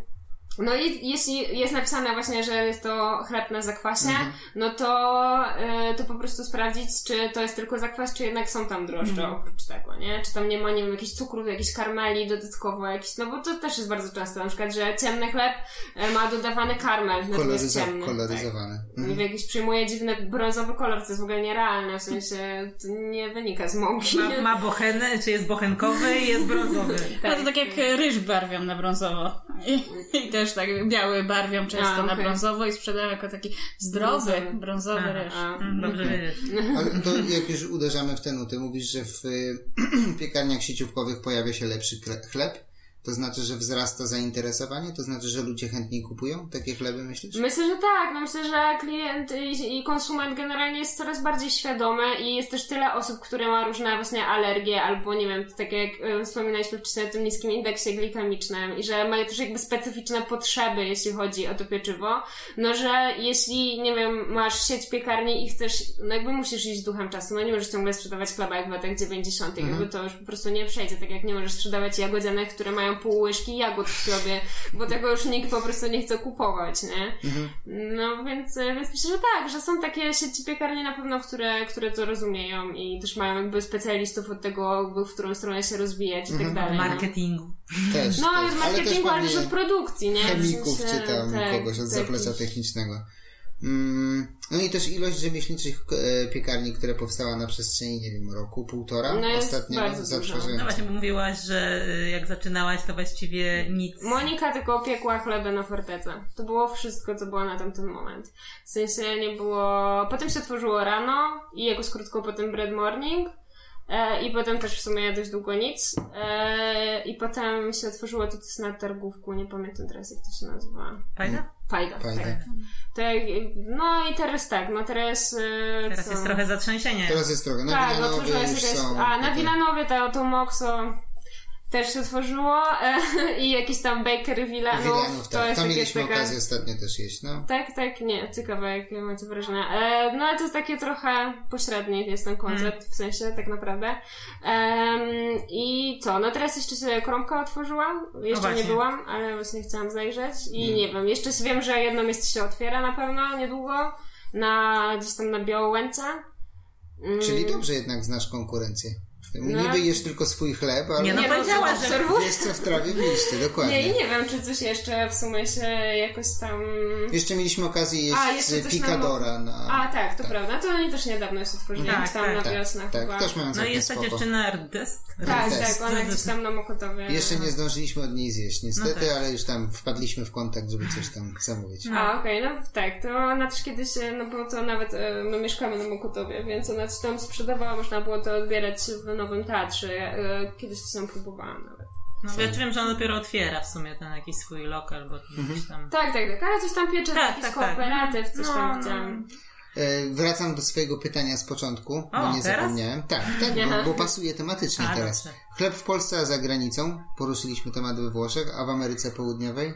no 0.58 0.76
i 0.76 1.10
jeśli 1.10 1.60
jest 1.60 1.74
napisane 1.74 2.14
właśnie, 2.14 2.44
że 2.44 2.66
jest 2.68 2.84
to 2.84 3.24
chleb 3.28 3.52
na 3.52 3.62
zakwasie, 3.62 4.10
no 4.56 4.70
to, 4.70 5.44
y, 5.92 5.96
to 5.96 6.04
po 6.04 6.16
prostu 6.16 6.44
sprawdzić, 6.44 6.90
czy 7.08 7.30
to 7.34 7.42
jest 7.42 7.56
tylko 7.56 7.80
zakwas, 7.80 8.14
czy 8.14 8.24
jednak 8.24 8.50
są 8.50 8.66
tam 8.66 8.86
drożdże 8.86 9.30
oprócz 9.30 9.66
tego, 9.66 9.96
nie? 9.96 10.22
Czy 10.26 10.34
tam 10.34 10.50
nie 10.50 10.58
ma, 10.60 10.72
nie 10.72 10.84
wiem, 10.84 10.92
jakichś 10.92 11.12
cukrów, 11.12 11.48
jakichś 11.48 11.74
karmeli 11.74 12.28
dodatkowo, 12.28 12.88
jakiś, 12.88 13.18
no 13.18 13.26
bo 13.26 13.42
to 13.42 13.56
też 13.60 13.78
jest 13.78 13.90
bardzo 13.90 14.16
często, 14.16 14.40
na 14.40 14.48
przykład, 14.48 14.74
że 14.74 14.96
ciemny 14.96 15.32
chleb 15.32 15.54
y, 16.10 16.14
ma 16.14 16.32
dodawany 16.32 16.76
karmel, 16.76 17.30
natomiast 17.30 17.74
ciemny. 17.74 18.06
koloryzowany. 18.06 18.78
Tak. 18.96 18.98
Mhm. 18.98 19.20
Jakiś 19.20 19.48
przyjmuje 19.48 19.88
dziwny 19.88 20.16
brązowy 20.16 20.74
kolor, 20.74 21.02
co 21.02 21.08
jest 21.10 21.20
w 21.20 21.24
ogóle 21.24 21.42
nierealne, 21.42 22.00
w 22.00 22.04
sensie 22.04 22.72
to 22.82 22.88
nie 22.88 23.30
wynika 23.30 23.68
z 23.68 23.76
mąki. 23.76 24.18
Ma, 24.20 24.42
ma 24.42 24.56
bochenę, 24.56 25.20
czy 25.20 25.32
jest 25.32 25.48
bochenkowy 25.48 26.20
i 26.20 26.28
jest 26.28 26.46
brązowy. 26.46 26.96
No 27.24 27.36
to 27.36 27.46
tak 27.46 27.58
jak 27.58 27.78
ryż 27.78 28.20
barwią 28.20 28.60
na 28.64 28.76
brązowo. 28.76 29.32
I, 29.68 29.84
i 30.18 30.30
też 30.30 30.54
tak 30.54 30.88
biały 30.90 31.24
barwią 31.24 31.68
często 31.68 31.88
A, 31.88 32.04
na 32.04 32.14
okej. 32.14 32.26
brązowo 32.26 32.66
i 32.66 32.74
sprzedają 32.74 33.10
jako 33.10 33.30
taki 33.30 33.56
zdrowy, 33.80 34.32
Brązowy. 34.32 34.54
brązowy 34.60 35.00
A, 35.10 35.24
ryż. 35.24 35.34
a. 35.34 35.58
Mm, 35.58 35.82
Dobrze 35.82 36.06
wiedzieć. 36.06 36.36
Ale 36.78 37.02
to 37.02 37.18
jak 37.18 37.50
już 37.50 37.64
uderzamy 37.64 38.18
w 38.18 38.22
te 38.22 38.32
nuty, 38.32 38.60
mówisz, 38.60 38.92
że 38.92 39.06
w 39.06 39.26
y, 39.26 39.60
piekarniach 40.20 40.64
sieciówkowych 40.64 41.22
pojawia 41.22 41.54
się 41.54 41.66
lepszy 41.66 42.00
chleb? 42.32 42.73
To 43.04 43.14
znaczy, 43.14 43.42
że 43.42 43.56
wzrasta 43.56 44.08
zainteresowanie? 44.08 44.94
To 44.94 45.04
znaczy, 45.04 45.28
że 45.28 45.42
ludzie 45.42 45.70
chętniej 45.70 46.02
kupują 46.02 46.50
takie 46.50 46.76
chleby, 46.76 47.04
myślisz? 47.04 47.36
Myślę, 47.36 47.68
że 47.68 47.76
tak. 47.76 48.14
No 48.14 48.22
myślę, 48.22 48.44
że 48.44 48.78
klient 48.80 49.32
i, 49.62 49.84
konsument 49.84 50.38
generalnie 50.38 50.80
jest 50.80 50.98
coraz 50.98 51.24
bardziej 51.24 51.50
świadomy 51.50 52.04
i 52.22 52.36
jest 52.36 52.52
też 52.52 52.68
tyle 52.68 52.94
osób, 52.94 53.20
które 53.20 53.48
ma 53.48 53.68
różne 53.68 53.96
właśnie 53.96 54.26
alergie 54.26 54.82
albo 54.82 55.14
nie 55.14 55.28
wiem, 55.28 55.46
tak 55.58 55.72
jak 55.72 55.90
e, 56.02 56.26
wspominaliśmy 56.26 56.78
wcześniej 56.78 57.06
o 57.06 57.10
tym 57.10 57.24
niskim 57.24 57.52
indeksie 57.52 57.96
glikemicznym 57.96 58.78
i 58.78 58.84
że 58.84 59.10
mają 59.10 59.26
też 59.26 59.40
jakby 59.40 59.60
specyficzne 59.60 60.22
potrzeby, 60.22 60.86
jeśli 60.86 61.12
chodzi 61.12 61.48
o 61.48 61.56
to 61.56 61.66
pieczywo. 61.66 62.24
No, 62.58 62.76
że 62.76 63.14
jeśli, 63.18 63.82
nie 63.82 63.96
wiem, 63.96 64.34
masz 64.34 64.68
sieć 64.68 64.90
piekarni 64.90 65.46
i 65.46 65.50
chcesz, 65.50 65.84
no 66.04 66.16
jakby 66.16 66.34
musisz 66.34 66.66
iść 66.66 66.84
duchem 66.84 67.10
czasu, 67.10 67.34
no 67.36 67.42
nie 67.42 67.52
możesz 67.52 67.68
ciągle 67.68 67.94
sprzedawać 67.94 68.30
chleba 68.30 68.56
jak 68.56 68.68
w 68.68 68.72
latach 68.72 68.96
90. 68.96 69.58
Jakby 69.58 69.88
to 69.88 70.04
już 70.04 70.14
po 70.14 70.26
prostu 70.26 70.50
nie 70.50 70.66
przejdzie, 70.66 70.96
tak 70.96 71.10
jak 71.10 71.24
nie 71.24 71.34
możesz 71.34 71.52
sprzedawać 71.52 72.00
jagodzianek, 72.00 72.54
które 72.54 72.72
mają 72.72 72.93
pół 72.96 73.20
łyżki 73.22 73.58
jagód 73.58 73.88
w 73.90 74.10
sobie, 74.10 74.42
bo 74.74 74.86
tego 74.86 75.12
już 75.12 75.26
nikt 75.26 75.50
po 75.52 75.62
prostu 75.62 75.88
nie 75.88 76.02
chce 76.06 76.18
kupować, 76.18 76.84
nie? 76.84 77.14
No 77.96 78.24
więc, 78.24 78.58
więc 78.58 78.90
myślę, 78.92 79.10
że 79.10 79.18
tak, 79.18 79.50
że 79.52 79.62
są 79.62 79.82
takie 79.82 80.14
sieci 80.14 80.44
piekarni 80.44 80.84
na 80.84 80.94
pewno, 80.94 81.20
które, 81.20 81.66
które 81.66 81.92
to 81.92 82.06
rozumieją 82.06 82.70
i 82.70 83.00
też 83.02 83.16
mają 83.16 83.36
jakby 83.36 83.62
specjalistów 83.62 84.30
od 84.30 84.42
tego, 84.42 84.84
jakby 84.84 85.06
w 85.06 85.14
którą 85.14 85.36
stronę 85.36 85.64
się 85.64 85.78
rozwijać 85.78 86.30
i 86.30 86.34
tak 86.34 86.54
dalej. 86.54 86.78
no. 86.78 86.84
Marketingu. 86.84 87.44
Też, 87.94 88.18
No, 88.18 88.28
też. 88.28 88.36
od 88.36 88.42
Ale 88.42 88.50
też 88.50 88.60
marketingu, 88.60 89.10
ale 89.10 89.24
też 89.28 89.36
od 89.38 89.46
produkcji, 89.46 90.10
nie? 90.10 90.24
W 90.24 90.28
chemików, 90.28 90.78
sensie, 90.78 91.02
czy 91.02 91.08
tam 91.08 91.32
tak, 91.34 91.52
kogoś 91.52 91.80
od 91.80 91.88
zaplecza 91.88 92.34
technicznego. 92.34 92.94
Mm, 93.64 94.28
no 94.52 94.62
i 94.62 94.70
też 94.70 94.88
ilość 94.88 95.20
rzemieślniczych 95.20 95.86
e, 95.92 96.28
piekarni, 96.28 96.74
które 96.74 96.96
powstała 96.96 97.36
na 97.36 97.48
przestrzeni, 97.48 98.02
nie 98.02 98.12
wiem, 98.12 98.34
roku, 98.34 98.66
półtora 98.66 99.14
No 99.14 99.28
jest 99.28 99.54
ostatnio 99.54 100.06
zatrważające. 100.06 100.58
No 100.58 100.64
właśnie, 100.64 100.84
bo 100.84 100.94
mówiłaś, 100.94 101.44
że 101.44 101.86
y, 101.88 102.10
jak 102.10 102.28
zaczynałaś, 102.28 102.84
to 102.88 102.94
właściwie 102.94 103.70
nic. 103.70 104.02
Monika 104.02 104.54
tylko 104.54 104.80
piekła 104.80 105.20
chlebę 105.20 105.52
na 105.52 105.64
fortece. 105.64 106.14
To 106.36 106.44
było 106.44 106.68
wszystko, 106.68 107.16
co 107.16 107.26
było 107.26 107.46
na 107.46 107.60
tamten 107.60 107.86
moment. 107.86 108.34
W 108.66 108.70
sensie 108.70 109.20
nie 109.20 109.36
było... 109.36 110.08
Potem 110.10 110.30
się 110.30 110.40
otworzyło 110.40 110.84
rano 110.84 111.42
i 111.56 111.66
jakoś 111.66 111.90
krótko 111.90 112.22
potem 112.22 112.52
bread 112.52 112.72
morning. 112.72 113.30
E, 113.90 114.22
I 114.22 114.32
potem 114.32 114.60
też 114.60 114.78
w 114.80 114.82
sumie 114.82 115.14
dość 115.14 115.30
długo 115.30 115.54
nic. 115.54 115.96
E, 116.16 117.02
I 117.04 117.16
potem 117.16 117.74
się 117.74 117.88
otworzyło 117.88 118.26
to, 118.26 118.32
co 118.32 118.38
jest 118.38 118.60
na 118.60 118.74
targówku, 118.74 119.34
nie 119.34 119.46
pamiętam 119.46 119.88
teraz 119.88 120.12
jak 120.12 120.20
to 120.20 120.32
się 120.40 120.54
nazywa. 120.54 120.92
Fajna? 121.18 121.50
Fajda. 121.70 122.00
Fajda. 122.00 122.24
Tak. 122.24 122.38
Tak, 122.96 123.14
no 123.56 124.10
i 124.12 124.16
teraz 124.16 124.50
tak, 124.50 124.70
no 124.70 124.84
teraz... 124.84 125.34
E, 125.34 125.90
Teraz 125.90 126.06
co? 126.06 126.12
jest 126.12 126.24
trochę 126.26 126.46
zatrzęsienie. 126.46 127.08
Teraz 127.08 127.30
jest 127.30 127.44
trochę. 127.44 127.64
Na 127.64 127.72
Tak, 127.72 127.96
Wilanowie 127.96 128.16
otworzyła 128.16 128.48
się 128.48 128.68
jakaś... 128.68 128.80
A, 128.98 129.18
na 129.18 129.36
Wilanowie 129.36 129.86
to, 129.86 130.12
to 130.12 130.24
Moxo 130.24 130.94
też 131.74 131.94
się 131.94 132.00
otworzyło 132.00 132.62
e, 132.82 133.00
i 133.44 133.52
jakiś 133.52 133.82
tam 133.82 134.04
Bakery 134.04 134.46
Wilanów. 134.46 134.84
Wilanów, 134.84 135.28
to 135.28 135.38
tak. 135.38 135.48
jest 135.48 135.62
Tam 135.62 135.70
mieliśmy 135.70 136.02
taka... 136.02 136.14
okazję 136.14 136.38
ostatnio 136.38 136.74
też 136.80 137.00
jeść, 137.00 137.24
no. 137.24 137.46
Tak, 137.48 137.76
tak, 137.76 138.02
nie, 138.02 138.32
ciekawe 138.32 138.78
jakie 138.78 139.02
macie 139.02 139.26
wrażenia. 139.26 139.68
E, 139.70 140.18
no 140.18 140.26
ale 140.26 140.38
to 140.38 140.44
jest 140.44 140.54
takie 140.54 140.78
trochę 140.78 141.34
pośrednie 141.50 142.08
jest 142.08 142.26
ten 142.26 142.38
koncept, 142.38 142.84
w 142.92 142.96
sensie 142.96 143.34
tak 143.36 143.48
naprawdę. 143.48 143.96
I 145.50 146.00
co, 146.04 146.20
no 146.20 146.32
teraz 146.32 146.56
jeszcze 146.56 146.76
się 146.76 147.02
kromka 147.02 147.42
otworzyła, 147.42 147.86
jeszcze 148.24 148.48
nie 148.48 148.54
właśnie. 148.54 148.64
byłam, 148.64 149.06
ale 149.08 149.36
właśnie 149.36 149.64
chciałam 149.64 149.92
zajrzeć 149.92 150.36
i 150.52 150.74
nie 150.74 150.94
wiem, 150.94 151.08
jeszcze 151.08 151.30
wiem, 151.44 151.62
że 151.62 151.80
jedno 151.80 152.04
miejsce 152.04 152.40
się 152.40 152.44
otwiera 152.44 152.82
na 152.82 152.92
pewno 152.96 153.38
niedługo, 153.38 153.74
na, 154.34 154.98
gdzieś 155.02 155.16
tam 155.16 155.32
na 155.32 155.40
Białołęce. 155.40 156.02
Mm, 157.04 157.20
Czyli 157.22 157.46
dobrze 157.46 157.74
jednak 157.74 158.06
znasz 158.06 158.30
konkurencję. 158.30 158.90
No. 159.36 159.62
Niby 159.64 159.80
jesz 159.80 160.04
tylko 160.04 160.26
swój 160.26 160.54
chleb, 160.54 160.90
ale 160.90 161.04
Nie, 161.04 161.14
no 161.14 161.22
Nie, 161.22 161.30
powiedziała, 161.30 161.76
że... 161.76 162.00
wiesz 162.26 162.36
co 162.36 162.54
w 162.54 162.60
trawie 162.60 162.94
w 162.94 162.98
liście, 162.98 163.40
dokładnie. 163.48 163.74
Nie, 163.74 163.88
i 163.88 163.94
nie 163.94 164.08
wiem, 164.08 164.30
czy 164.30 164.42
coś 164.42 164.62
jeszcze 164.62 165.10
w 165.10 165.14
sumie 165.14 165.48
się 165.48 165.68
jakoś 166.08 166.26
tam... 166.40 166.62
Jeszcze 167.12 167.36
mieliśmy 167.36 167.66
okazję 167.66 168.16
A, 168.18 168.32
jeść 168.32 168.48
coś 168.48 168.64
Picadora 168.72 169.40
na... 169.40 169.68
A, 169.72 169.88
tak, 169.94 170.18
to 170.18 170.24
prawda. 170.24 170.60
To 170.60 170.68
oni 170.70 170.92
też 170.92 171.06
niedawno 171.06 171.46
się 171.46 171.52
otworzyli, 171.54 171.88
Tak, 171.88 172.14
tam 172.14 172.26
tak, 172.26 172.36
na 172.36 172.42
tak, 172.42 172.54
wiosnę 172.54 172.82
tak, 172.92 173.02
chyba. 173.02 173.20
też 173.20 173.36
mają 173.36 173.52
No 173.56 173.66
i 173.66 173.74
jest 173.74 173.88
ta 173.88 174.02
dziewczyna 174.02 174.52
Rdest. 174.52 175.02
Tak, 175.26 175.50
tak, 175.60 175.90
ona 175.92 176.02
gdzieś 176.02 176.22
tam 176.22 176.44
na 176.44 176.52
Mokotowie. 176.52 177.06
Jeszcze 177.10 177.36
nie 177.36 177.52
zdążyliśmy 177.52 178.04
od 178.04 178.14
niej 178.14 178.32
zjeść, 178.32 178.64
niestety, 178.64 179.00
No 179.02 179.08
tak. 179.08 179.18
ale 179.18 179.32
już 179.32 179.44
tam 179.44 179.72
wpadliśmy 179.72 180.26
w 180.26 180.32
kontakt, 180.32 180.70
żeby 180.70 180.86
coś 180.96 181.10
tam 181.14 181.34
zamówić. 181.42 181.88
A, 181.96 182.20
okej, 182.20 182.44
no 182.44 182.50
tak, 182.74 183.02
to 183.02 183.10
ona 183.10 183.50
też 183.52 183.64
kiedyś, 183.64 183.98
e, 183.98 184.12
no 184.12 184.26
bo 184.26 184.50
to 184.52 184.64
nawet 184.64 184.94
e, 184.94 185.24
my 185.24 185.40
mieszkamy 185.40 185.78
na 185.78 185.90
Mokotowie, 185.90 186.44
więc 186.44 186.70
ona 186.70 186.88
coś 186.88 187.02
tam 187.02 187.20
sprzedawała, 187.20 187.76
można 187.76 188.02
było 188.02 188.20
to 188.20 188.36
odbierać 188.38 188.78
w 189.06 189.08
Nowym 189.24 189.44
Teatrze. 189.44 189.94
Ja, 189.94 190.12
e, 190.18 190.52
Kiedyś 190.58 190.82
coś 190.82 190.94
tam 190.94 191.08
próbowałam 191.08 191.66
nawet. 191.66 191.88
No 192.24 192.42
ja 192.42 192.52
wiem, 192.52 192.74
że 192.74 192.82
on 192.82 192.88
dopiero 192.94 193.16
otwiera 193.16 193.62
w 193.62 193.68
sumie 193.68 193.96
ten 193.96 194.12
jakiś 194.16 194.36
swój 194.36 194.64
lokal, 194.64 195.10
bo 195.10 195.44
gdzieś 195.44 195.68
tam... 195.68 195.90
Tak, 195.90 196.14
tak, 196.14 196.30
tak, 196.32 196.44
ale 196.44 196.62
coś 196.62 196.74
tam 196.74 196.92
piecze, 196.92 197.14
Tak, 197.14 197.30
jakiś 197.30 197.44
tak, 197.44 197.54
tak. 197.56 197.68
kooperatyw, 197.70 198.32
coś 198.32 198.48
No, 198.48 198.54
tam 198.54 198.72
no. 198.72 198.78
widziałam. 198.78 199.28
E, 199.76 200.10
wracam 200.10 200.56
do 200.56 200.62
swojego 200.62 200.98
pytania 200.98 201.38
z 201.38 201.44
początku, 201.44 202.10
bo 202.12 202.18
O, 202.18 202.36
nie 202.36 202.44
teraz? 202.44 202.62
zapomniałem. 202.62 203.04
Tak, 203.04 203.22
tak, 203.40 203.70
bo, 203.70 203.84
bo 203.92 203.94
pasuje 203.94 204.34
tematycznie 204.34 204.90
A, 204.90 204.96
teraz. 204.96 205.24
dobrze. 205.24 205.40
Chleb 205.58 205.74
w 205.74 205.84
Polsce, 205.84 206.18
a 206.18 206.26
za 206.26 206.38
granicą. 206.38 207.04
Poruszyliśmy 207.18 207.72
temat 207.72 207.96
we 208.00 208.10
Włoszech, 208.10 208.48
a 208.60 208.66
w 208.66 208.70
Ameryce 208.70 209.12
Południowej? 209.12 209.74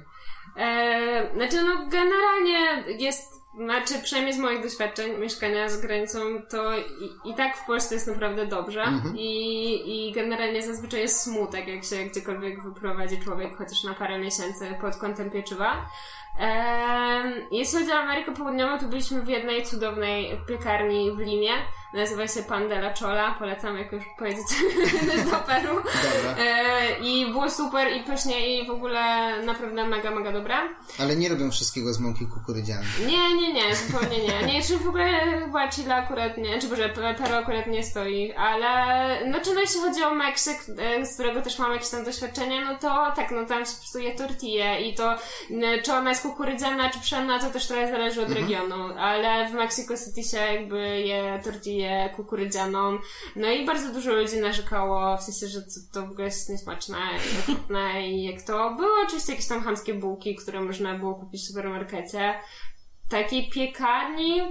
E, 0.57 1.31
znaczy, 1.35 1.63
no 1.63 1.89
generalnie 1.89 2.83
jest, 2.97 3.36
znaczy 3.57 3.93
przynajmniej 4.03 4.35
z 4.35 4.39
moich 4.39 4.63
doświadczeń 4.63 5.17
mieszkania 5.17 5.69
za 5.69 5.81
granicą, 5.81 6.19
to 6.49 6.77
i, 6.77 7.31
i 7.31 7.35
tak 7.35 7.57
w 7.57 7.65
Polsce 7.65 7.95
jest 7.95 8.07
naprawdę 8.07 8.45
dobrze 8.45 8.85
I, 9.15 10.09
i 10.09 10.11
generalnie 10.11 10.63
zazwyczaj 10.63 11.01
jest 11.01 11.21
smutek, 11.21 11.67
jak 11.67 11.83
się 11.83 11.95
gdziekolwiek 11.95 12.63
wyprowadzi 12.63 13.19
człowiek, 13.19 13.57
chociaż 13.57 13.83
na 13.83 13.93
parę 13.93 14.19
miesięcy 14.19 14.75
pod 14.81 14.95
kątem 14.95 15.31
pieczywa. 15.31 15.89
Jeśli 17.51 17.79
chodzi 17.79 17.91
o 17.91 17.95
Amerykę 17.95 18.31
Południową, 18.33 18.79
to 18.79 18.85
byliśmy 18.85 19.21
w 19.21 19.27
jednej 19.27 19.65
cudownej 19.65 20.41
piekarni 20.47 21.11
w 21.11 21.19
Limie. 21.19 21.51
Nazywa 21.93 22.27
się 22.27 22.43
Pan 22.43 22.69
de 22.69 22.75
la 22.75 22.93
Chola. 22.93 23.35
Polecam, 23.39 23.77
jak 23.77 23.91
już 23.91 24.03
pojedziecie 24.19 24.55
do 25.31 25.37
Peru. 25.37 25.81
E, 26.39 26.99
I 26.99 27.25
było 27.31 27.49
super 27.51 27.93
i 27.93 28.03
pysznie 28.03 28.57
i 28.57 28.67
w 28.67 28.69
ogóle 28.69 29.33
naprawdę 29.43 29.87
mega, 29.87 30.11
mega 30.11 30.31
dobra. 30.31 30.69
Ale 30.99 31.15
nie 31.15 31.29
robią 31.29 31.51
wszystkiego 31.51 31.93
z 31.93 31.99
mąki 31.99 32.25
kukurydzianej. 32.27 32.87
Nie, 33.07 33.35
nie, 33.35 33.53
nie, 33.53 33.75
zupełnie 33.75 34.17
nie. 34.19 34.53
Nie, 34.53 34.63
czy 34.63 34.77
w 34.77 34.87
ogóle 34.87 35.39
chyba 35.43 35.69
Chile 35.69 35.95
akurat 35.95 36.37
nie, 36.37 36.59
czy 36.59 36.67
może 36.67 36.89
Peru 36.89 37.35
akurat 37.35 37.67
nie 37.67 37.83
stoi, 37.83 38.33
ale 38.33 38.69
no 39.25 39.41
czy 39.41 39.53
no 39.53 39.61
jeśli 39.61 39.81
chodzi 39.81 40.03
o 40.03 40.15
Meksyk, 40.15 40.57
e, 40.79 41.05
z 41.05 41.13
którego 41.13 41.41
też 41.41 41.59
mam 41.59 41.73
jakieś 41.73 41.89
tam 41.89 42.03
doświadczenie, 42.03 42.65
no 42.65 42.77
to 42.77 43.11
tak, 43.15 43.31
no 43.31 43.45
tam 43.45 43.65
się 43.65 43.71
psuje 43.83 44.15
tortillę 44.15 44.81
i 44.81 44.95
to 44.95 45.15
czy 45.83 45.93
ona 45.93 46.09
jest 46.09 46.23
kukurydziana, 46.29 46.89
czy 46.89 46.99
pszenna, 46.99 47.39
to 47.39 47.49
też 47.49 47.67
trochę 47.67 47.91
zależy 47.91 48.21
od 48.21 48.31
regionu, 48.31 48.97
ale 48.97 49.49
w 49.49 49.53
Mexico 49.53 49.93
City 49.97 50.23
się 50.23 50.37
jakby 50.37 50.99
je 50.99 51.41
tortillę 51.43 52.09
kukurydzianą, 52.15 52.97
no 53.35 53.51
i 53.51 53.65
bardzo 53.65 53.93
dużo 53.93 54.11
ludzi 54.11 54.37
narzekało, 54.37 55.17
w 55.17 55.23
sensie, 55.23 55.47
że 55.47 55.61
to, 55.61 55.67
to 55.93 56.07
w 56.07 56.11
ogóle 56.11 56.25
jest 56.25 56.49
niesmaczne 56.49 56.97
i 56.97 57.51
okropne. 57.51 58.07
I 58.07 58.23
jak 58.23 58.41
to, 58.41 58.75
były 58.75 58.91
oczywiście 59.05 59.31
jakieś 59.31 59.47
tam 59.47 59.61
chamskie 59.63 59.93
bułki, 59.93 60.35
które 60.35 60.61
można 60.61 60.99
było 60.99 61.15
kupić 61.15 61.41
w 61.41 61.47
supermarkecie, 61.47 62.39
takiej 63.09 63.49
piekarni 63.49 64.41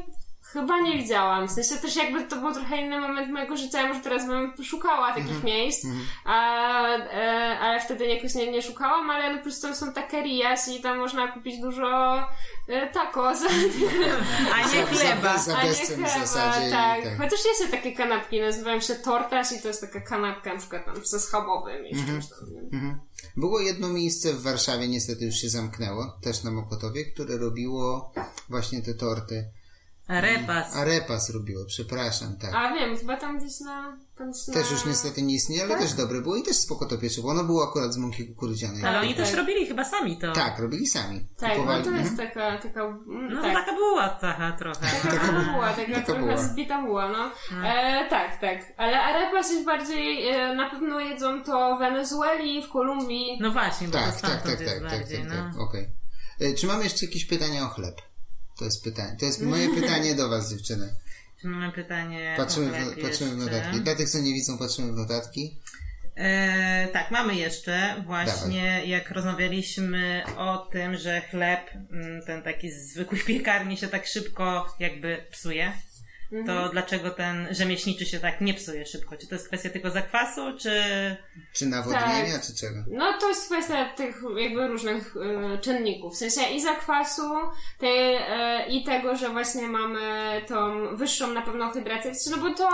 chyba 0.52 0.80
nie 0.80 0.98
widziałam. 0.98 1.48
W 1.48 1.50
sensie 1.50 1.76
też 1.76 1.96
jakby 1.96 2.24
to 2.24 2.36
był 2.36 2.52
trochę 2.54 2.76
inny 2.76 3.00
moment 3.00 3.30
mojego 3.30 3.56
życia, 3.56 3.82
ja 3.82 3.88
może 3.88 4.00
teraz 4.00 4.26
bym 4.26 4.64
szukała 4.64 5.14
takich 5.14 5.42
miejsc, 5.42 5.86
a, 6.24 6.88
e, 6.96 7.58
ale 7.58 7.80
wtedy 7.80 8.06
jakoś 8.06 8.34
nie, 8.34 8.52
nie 8.52 8.62
szukałam, 8.62 9.10
ale 9.10 9.30
no 9.30 9.36
po 9.36 9.42
prostu 9.42 9.74
są 9.74 9.92
taquerias 9.92 10.68
i 10.68 10.80
tam 10.80 10.98
można 10.98 11.28
kupić 11.28 11.60
dużo 11.60 12.18
e, 12.68 12.86
tacos, 12.86 13.38
A 14.54 14.68
nie 14.74 14.86
chleba. 14.86 15.38
Za 15.38 15.56
a 15.56 15.62
nie 15.62 15.68
bezcen 15.68 16.04
w 16.04 16.08
chleba, 16.08 16.26
zasadzie. 16.26 16.70
tak. 16.70 17.02
tak. 17.02 17.16
Chociaż 17.18 17.44
jest 17.44 17.62
się 17.62 17.68
takie 17.68 17.92
kanapki, 17.92 18.40
nazywają 18.40 18.80
się 18.80 18.94
tortas 18.94 19.52
i 19.52 19.62
to 19.62 19.68
jest 19.68 19.80
taka 19.80 20.00
kanapka 20.00 20.52
na 20.54 20.58
przykład 20.60 20.84
tam 20.84 21.06
ze 21.06 21.20
schabowym 21.20 21.86
i 21.86 21.96
tam. 21.96 22.20
nie? 22.52 22.60
Mhm. 22.60 23.00
Było 23.36 23.60
jedno 23.60 23.88
miejsce 23.88 24.32
w 24.32 24.42
Warszawie, 24.42 24.88
niestety 24.88 25.24
już 25.24 25.34
się 25.34 25.48
zamknęło, 25.48 26.18
też 26.22 26.42
na 26.42 26.50
Mokotowie, 26.50 27.04
które 27.04 27.36
robiło 27.38 28.12
właśnie 28.48 28.82
te 28.82 28.94
torty. 28.94 29.50
Repas. 30.08 30.76
Arepas 30.76 31.30
robiło, 31.30 31.64
przepraszam, 31.64 32.36
tak. 32.36 32.54
A 32.54 32.74
wiem, 32.74 32.98
chyba 32.98 33.16
tam 33.16 33.38
gdzieś 33.38 33.60
na... 33.60 33.96
Tam 34.18 34.30
gdzieś 34.32 34.44
Też 34.46 34.70
na... 34.70 34.76
już 34.76 34.84
niestety 34.86 35.22
nie 35.22 35.34
istnieje, 35.34 35.62
ale 35.64 35.78
też 35.78 35.92
dobre 35.94 36.20
było 36.20 36.36
i 36.36 36.42
też 36.42 36.56
spoko 36.56 36.86
to 36.86 36.98
pieczywo. 36.98 37.28
Ono 37.28 37.44
było 37.44 37.68
akurat 37.68 37.92
z 37.92 37.96
mąki 37.96 38.26
kukurydzianej. 38.28 38.84
Ale 38.84 39.00
oni 39.00 39.14
tak. 39.14 39.24
też 39.26 39.34
robili 39.34 39.66
chyba 39.66 39.84
sami 39.84 40.16
to. 40.18 40.32
Tak, 40.32 40.58
robili 40.58 40.86
sami. 40.86 41.26
Tak, 41.38 41.50
no 41.50 41.56
Kupowali. 41.56 41.84
to 41.84 41.90
jest 41.90 42.10
Mhm. 42.10 42.28
taka, 42.28 42.58
taka, 42.58 42.80
mm, 42.82 43.34
No 43.34 43.42
tak. 43.42 43.52
to 43.52 43.58
taka 43.60 43.72
była 43.72 44.08
taka 44.08 44.52
trochę. 44.52 44.86
Taka 45.10 45.32
buła, 45.32 45.72
taka, 45.72 45.92
Taka 45.94 46.06
trochę 46.06 46.20
buła. 46.20 46.36
zbita 46.36 46.82
buła, 46.82 47.08
no. 47.08 47.30
E, 47.68 48.06
tak, 48.10 48.40
tak. 48.40 48.58
Ale 48.76 49.02
arepas 49.02 49.50
jest 49.52 49.64
bardziej, 49.64 50.28
e, 50.28 50.54
na 50.54 50.70
pewno 50.70 51.00
jedzą 51.00 51.44
to 51.44 51.76
w 51.76 51.78
Wenezueli, 51.78 52.62
w 52.62 52.68
Kolumbii. 52.68 53.38
No 53.40 53.50
właśnie, 53.50 53.86
bo 53.88 53.92
to 53.92 53.98
Tak, 53.98 54.08
tak, 54.10 54.18
stamtąd 54.18 54.42
tak, 54.44 54.60
jest 54.60 54.72
tak, 54.74 54.90
tak, 54.90 54.98
bardziej, 55.00 55.18
tak, 55.18 55.28
no. 55.28 55.34
tak. 55.52 55.60
okej. 55.60 55.88
E, 56.40 56.54
Czy 56.54 56.66
mamy 56.66 56.84
jeszcze 56.84 57.06
jakieś 57.06 57.24
pytania 57.24 57.64
o 57.64 57.68
chleb? 57.68 58.02
To 58.58 58.64
jest 58.64 58.84
pytanie. 58.84 59.16
To 59.18 59.24
jest 59.24 59.42
moje 59.42 59.74
pytanie 59.74 60.14
do 60.14 60.28
was, 60.28 60.50
dziewczyny. 60.50 60.94
Czy 61.40 61.48
mamy 61.48 61.72
pytanie 61.72 62.34
Patrzymy 62.36 62.72
w, 62.72 63.02
patrzymy 63.02 63.30
w 63.30 63.36
notatki. 63.36 63.80
Dla 63.80 63.94
tych, 63.94 64.10
co 64.10 64.18
nie 64.18 64.32
widzą, 64.32 64.58
patrzymy 64.58 64.92
w 64.92 64.96
notatki. 64.96 65.56
E, 66.16 66.88
tak, 66.92 67.10
mamy 67.10 67.34
jeszcze 67.34 68.02
właśnie, 68.06 68.86
jak 68.86 69.10
rozmawialiśmy 69.10 70.22
o 70.36 70.58
tym, 70.58 70.96
że 70.96 71.20
chleb, 71.20 71.70
mm, 71.90 72.22
ten 72.22 72.42
taki 72.42 72.70
z 72.70 72.92
zwykłych 72.92 73.24
piekarni 73.24 73.76
się 73.76 73.88
tak 73.88 74.06
szybko 74.06 74.74
jakby 74.78 75.24
psuje. 75.30 75.72
To 76.30 76.36
Mhm. 76.36 76.70
dlaczego 76.72 77.10
ten 77.10 77.48
rzemieślniczy 77.50 78.06
się 78.06 78.20
tak 78.20 78.40
nie 78.40 78.54
psuje 78.54 78.86
szybko? 78.86 79.16
Czy 79.16 79.26
to 79.28 79.34
jest 79.34 79.46
kwestia 79.48 79.70
tylko 79.70 79.90
zakwasu, 79.90 80.42
czy... 80.58 80.70
Czy 81.52 81.66
nawodnienia, 81.66 82.32
Tak. 82.32 82.42
czy 82.46 82.54
czego? 82.54 82.84
No 82.90 83.12
to 83.20 83.28
jest 83.28 83.46
kwestia 83.46 83.88
tych 83.88 84.22
jakby 84.38 84.66
różnych 84.68 85.14
e, 85.54 85.58
czynników. 85.58 86.14
W 86.14 86.16
sensie 86.16 86.40
i 86.54 86.60
zakwasu, 86.60 87.22
tej, 87.78 88.14
e, 88.16 88.66
i 88.68 88.84
tego, 88.84 89.16
że 89.16 89.28
właśnie 89.28 89.68
mamy 89.68 90.00
tą 90.48 90.86
wyższą 90.96 91.32
na 91.32 91.42
pewno 91.42 91.70
hydrację. 91.70 92.12
No 92.30 92.36
bo 92.36 92.54
to, 92.54 92.68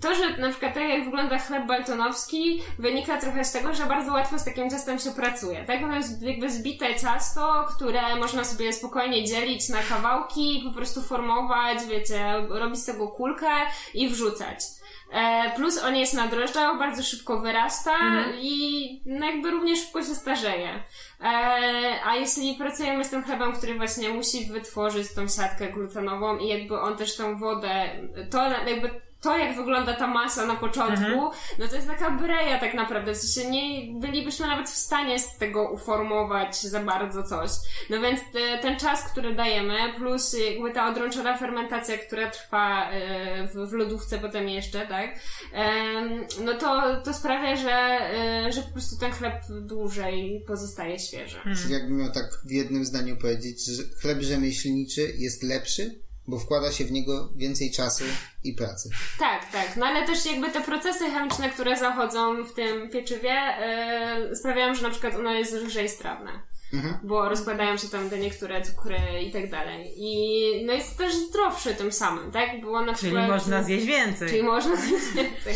to, 0.00 0.14
że 0.14 0.36
na 0.36 0.50
przykład 0.50 0.74
tak 0.74 0.88
jak 0.88 1.04
wygląda 1.04 1.38
chleb 1.38 1.66
baltonowski, 1.66 2.62
wynika 2.78 3.18
trochę 3.20 3.44
z 3.44 3.52
tego, 3.52 3.74
że 3.74 3.86
bardzo 3.86 4.12
łatwo 4.12 4.38
z 4.38 4.44
takim 4.44 4.70
ciastem 4.70 4.98
się 4.98 5.10
pracuje. 5.10 5.64
Tak? 5.64 5.80
To 5.80 5.92
jest 5.96 6.22
jakby 6.22 6.50
zbite 6.50 6.94
ciasto, 7.00 7.66
które 7.76 8.16
można 8.16 8.44
sobie 8.44 8.72
spokojnie 8.72 9.24
dzielić 9.24 9.68
na 9.68 9.82
kawałki, 9.82 10.62
po 10.64 10.72
prostu 10.74 11.02
formować, 11.02 11.78
wiecie, 11.88 12.34
robić 12.48 12.80
tego 12.92 13.08
kulkę 13.08 13.50
i 13.94 14.08
wrzucać. 14.08 14.60
E, 15.12 15.52
plus 15.56 15.82
on 15.82 15.96
jest 15.96 16.14
na 16.14 16.28
drożdżach, 16.28 16.78
bardzo 16.78 17.02
szybko 17.02 17.38
wyrasta 17.38 17.96
i 18.40 19.02
no 19.06 19.26
jakby 19.26 19.50
równie 19.50 19.76
szybko 19.76 20.02
się 20.02 20.14
starzeje. 20.14 20.68
E, 21.20 21.24
a 22.04 22.16
jeśli 22.16 22.54
pracujemy 22.54 23.04
z 23.04 23.10
tym 23.10 23.24
chlebem, 23.24 23.52
który 23.52 23.74
właśnie 23.74 24.08
musi 24.08 24.46
wytworzyć 24.46 25.14
tą 25.14 25.28
siatkę 25.28 25.68
glutenową 25.68 26.38
i 26.38 26.48
jakby 26.48 26.80
on 26.80 26.96
też 26.96 27.16
tą 27.16 27.38
wodę, 27.38 27.90
to 28.30 28.50
jakby 28.66 29.09
to, 29.20 29.38
jak 29.38 29.56
wygląda 29.56 29.94
ta 29.94 30.06
masa 30.06 30.46
na 30.46 30.56
początku, 30.56 31.30
no 31.58 31.68
to 31.68 31.76
jest 31.76 31.88
taka 31.88 32.10
breja 32.10 32.58
tak 32.58 32.74
naprawdę. 32.74 33.14
W 33.14 33.16
sensie 33.16 33.50
nie 33.50 33.92
bylibyśmy 34.00 34.46
nawet 34.46 34.70
w 34.70 34.76
stanie 34.76 35.18
z 35.18 35.36
tego 35.36 35.70
uformować 35.70 36.60
za 36.60 36.80
bardzo 36.80 37.22
coś. 37.22 37.50
No 37.90 38.00
więc 38.00 38.20
te, 38.32 38.58
ten 38.62 38.78
czas, 38.78 39.02
który 39.12 39.34
dajemy, 39.34 39.76
plus 39.96 40.36
jakby 40.50 40.72
ta 40.72 40.88
odręczona 40.90 41.38
fermentacja, 41.38 41.98
która 41.98 42.30
trwa 42.30 42.90
e, 42.90 43.48
w, 43.48 43.70
w 43.70 43.72
lodówce 43.72 44.18
potem 44.18 44.48
jeszcze, 44.48 44.86
tak? 44.86 45.18
No 46.44 46.54
to, 46.54 47.00
to 47.02 47.14
sprawia, 47.14 47.56
że, 47.56 47.70
e, 47.70 48.52
że 48.52 48.62
po 48.62 48.72
prostu 48.72 48.98
ten 48.98 49.12
chleb 49.12 49.34
dłużej 49.60 50.44
pozostaje 50.46 50.98
świeży. 50.98 51.40
Czyli 51.62 51.74
jakbym 51.74 51.96
miał 51.96 52.12
tak 52.12 52.40
w 52.44 52.50
jednym 52.50 52.84
zdaniu 52.84 53.16
powiedzieć, 53.16 53.66
że 53.66 53.82
chleb 54.00 54.20
rzemieślniczy 54.20 55.12
jest 55.18 55.42
lepszy, 55.42 56.00
bo 56.30 56.38
wkłada 56.38 56.72
się 56.72 56.84
w 56.84 56.92
niego 56.92 57.28
więcej 57.36 57.70
czasu 57.70 58.04
i 58.44 58.54
pracy. 58.54 58.90
Tak, 59.18 59.52
tak. 59.52 59.76
No 59.76 59.86
ale 59.86 60.06
też 60.06 60.26
jakby 60.26 60.50
te 60.50 60.60
procesy 60.60 61.10
chemiczne, 61.10 61.50
które 61.50 61.76
zachodzą 61.76 62.44
w 62.44 62.52
tym 62.52 62.90
pieczywie, 62.90 63.32
e, 63.32 64.36
sprawiają, 64.36 64.74
że 64.74 64.82
na 64.82 64.90
przykład 64.90 65.14
ono 65.14 65.32
jest 65.32 65.52
lżej 65.52 65.88
strawne. 65.88 66.30
Bo 67.02 67.28
rozkładają 67.28 67.76
się 67.76 67.88
tam 67.88 68.10
te 68.10 68.18
niektóre 68.18 68.62
cukry 68.62 68.98
i 69.26 69.32
tak 69.32 69.50
dalej. 69.50 69.94
I 69.96 70.64
no 70.66 70.72
jest 70.72 70.98
też 70.98 71.14
zdrowszy 71.14 71.74
tym 71.74 71.92
samym, 71.92 72.32
tak? 72.32 72.60
Było 72.60 72.80
na 72.80 72.94
Czyli 72.94 73.12
przykład... 73.12 73.28
można 73.28 73.62
zjeść 73.62 73.86
więcej. 73.86 74.28
Czyli 74.28 74.42
można 74.42 74.76
zjeść 74.86 75.12
więcej. 75.14 75.54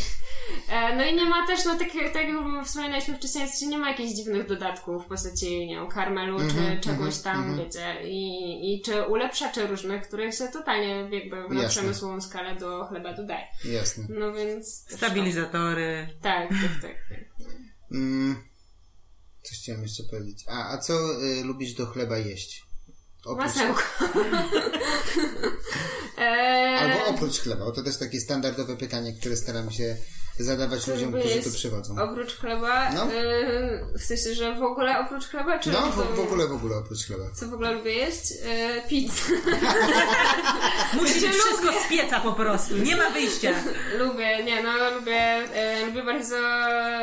E, 0.68 0.96
no 0.96 1.04
i 1.04 1.14
nie 1.14 1.24
ma 1.24 1.46
też, 1.46 1.64
no 1.64 1.78
tak, 1.78 1.88
tak 2.12 2.28
jak 2.28 2.66
wspominaliśmy 2.66 3.16
wcześniej, 3.16 3.48
że 3.60 3.66
nie 3.66 3.78
ma 3.78 3.88
jakichś 3.90 4.12
dziwnych 4.12 4.46
dodatków 4.46 5.04
w 5.04 5.08
postaci, 5.08 5.66
nie 5.66 5.74
wiem, 5.74 5.88
karmelu 5.88 6.40
Mhm, 6.40 6.80
czy 6.80 6.88
czegoś 6.88 7.18
tam, 7.18 7.56
wiecie, 7.58 8.08
i, 8.08 8.74
i 8.74 8.82
czy 8.82 9.02
ulepszaczy 9.02 9.66
różnych, 9.66 10.02
których 10.08 10.34
się 10.34 10.48
totalnie 10.48 11.08
jakby 11.10 11.36
na 11.54 11.62
Jasne. 11.62 11.68
przemysłową 11.68 12.20
skalę 12.20 12.56
do 12.56 12.84
chleba 12.86 13.12
dodaje. 13.14 13.44
Jasne. 13.64 14.04
No 14.08 14.32
więc... 14.32 14.84
Stabilizatory. 14.96 16.08
to- 16.16 16.22
Tak, 16.22 16.48
tak, 16.48 16.82
tak. 16.82 16.96
tak. 17.08 17.48
Mm, 17.92 18.36
coś 19.42 19.58
chciałem 19.62 19.82
jeszcze 19.82 20.02
powiedzieć. 20.10 20.44
A, 20.48 20.68
a 20.74 20.78
co 20.78 20.94
y, 21.22 21.44
lubisz 21.44 21.74
do 21.74 21.86
chleba 21.86 22.18
jeść? 22.18 22.62
Oprócz, 23.24 23.46
Masełko. 23.46 23.82
Eee, 26.18 26.76
albo 26.82 27.06
oprócz 27.06 27.40
chleba, 27.40 27.64
bo 27.64 27.72
to 27.72 27.82
też 27.82 27.98
takie 27.98 28.20
standardowe 28.20 28.76
pytanie, 28.76 29.12
które 29.20 29.36
staramy 29.36 29.72
się 29.72 29.96
zadawać 30.38 30.86
ludziom, 30.86 31.12
którzy 31.12 31.42
tu 31.42 31.50
przychodzą. 31.50 31.96
Oprócz 32.02 32.36
chleba? 32.36 32.92
No. 32.92 33.02
Eee, 33.12 33.80
w 33.98 34.02
sensie, 34.04 34.34
że 34.34 34.54
w 34.54 34.62
ogóle 34.62 34.98
oprócz 34.98 35.24
chleba? 35.24 35.58
Czy 35.58 35.70
No, 35.70 35.80
w, 35.80 36.16
w 36.16 36.20
ogóle, 36.20 36.46
w 36.48 36.52
ogóle 36.52 36.76
oprócz 36.76 37.06
chleba. 37.06 37.24
Co 37.34 37.48
w 37.48 37.54
ogóle 37.54 37.72
lubię 37.72 37.92
jeść? 37.92 38.32
Eee, 38.46 38.82
pizzę. 38.88 39.22
Musi 41.00 41.20
być 41.20 41.30
wszystko 41.30 41.66
lubię. 41.66 41.80
z 41.86 41.88
pieca 41.88 42.20
po 42.20 42.32
prostu. 42.32 42.76
Nie 42.76 42.96
ma 42.96 43.10
wyjścia. 43.10 43.50
lubię, 44.00 44.44
nie 44.44 44.62
no, 44.62 44.90
lubię, 44.90 45.20
e, 45.54 45.86
lubię 45.86 46.02
bardzo 46.02 46.36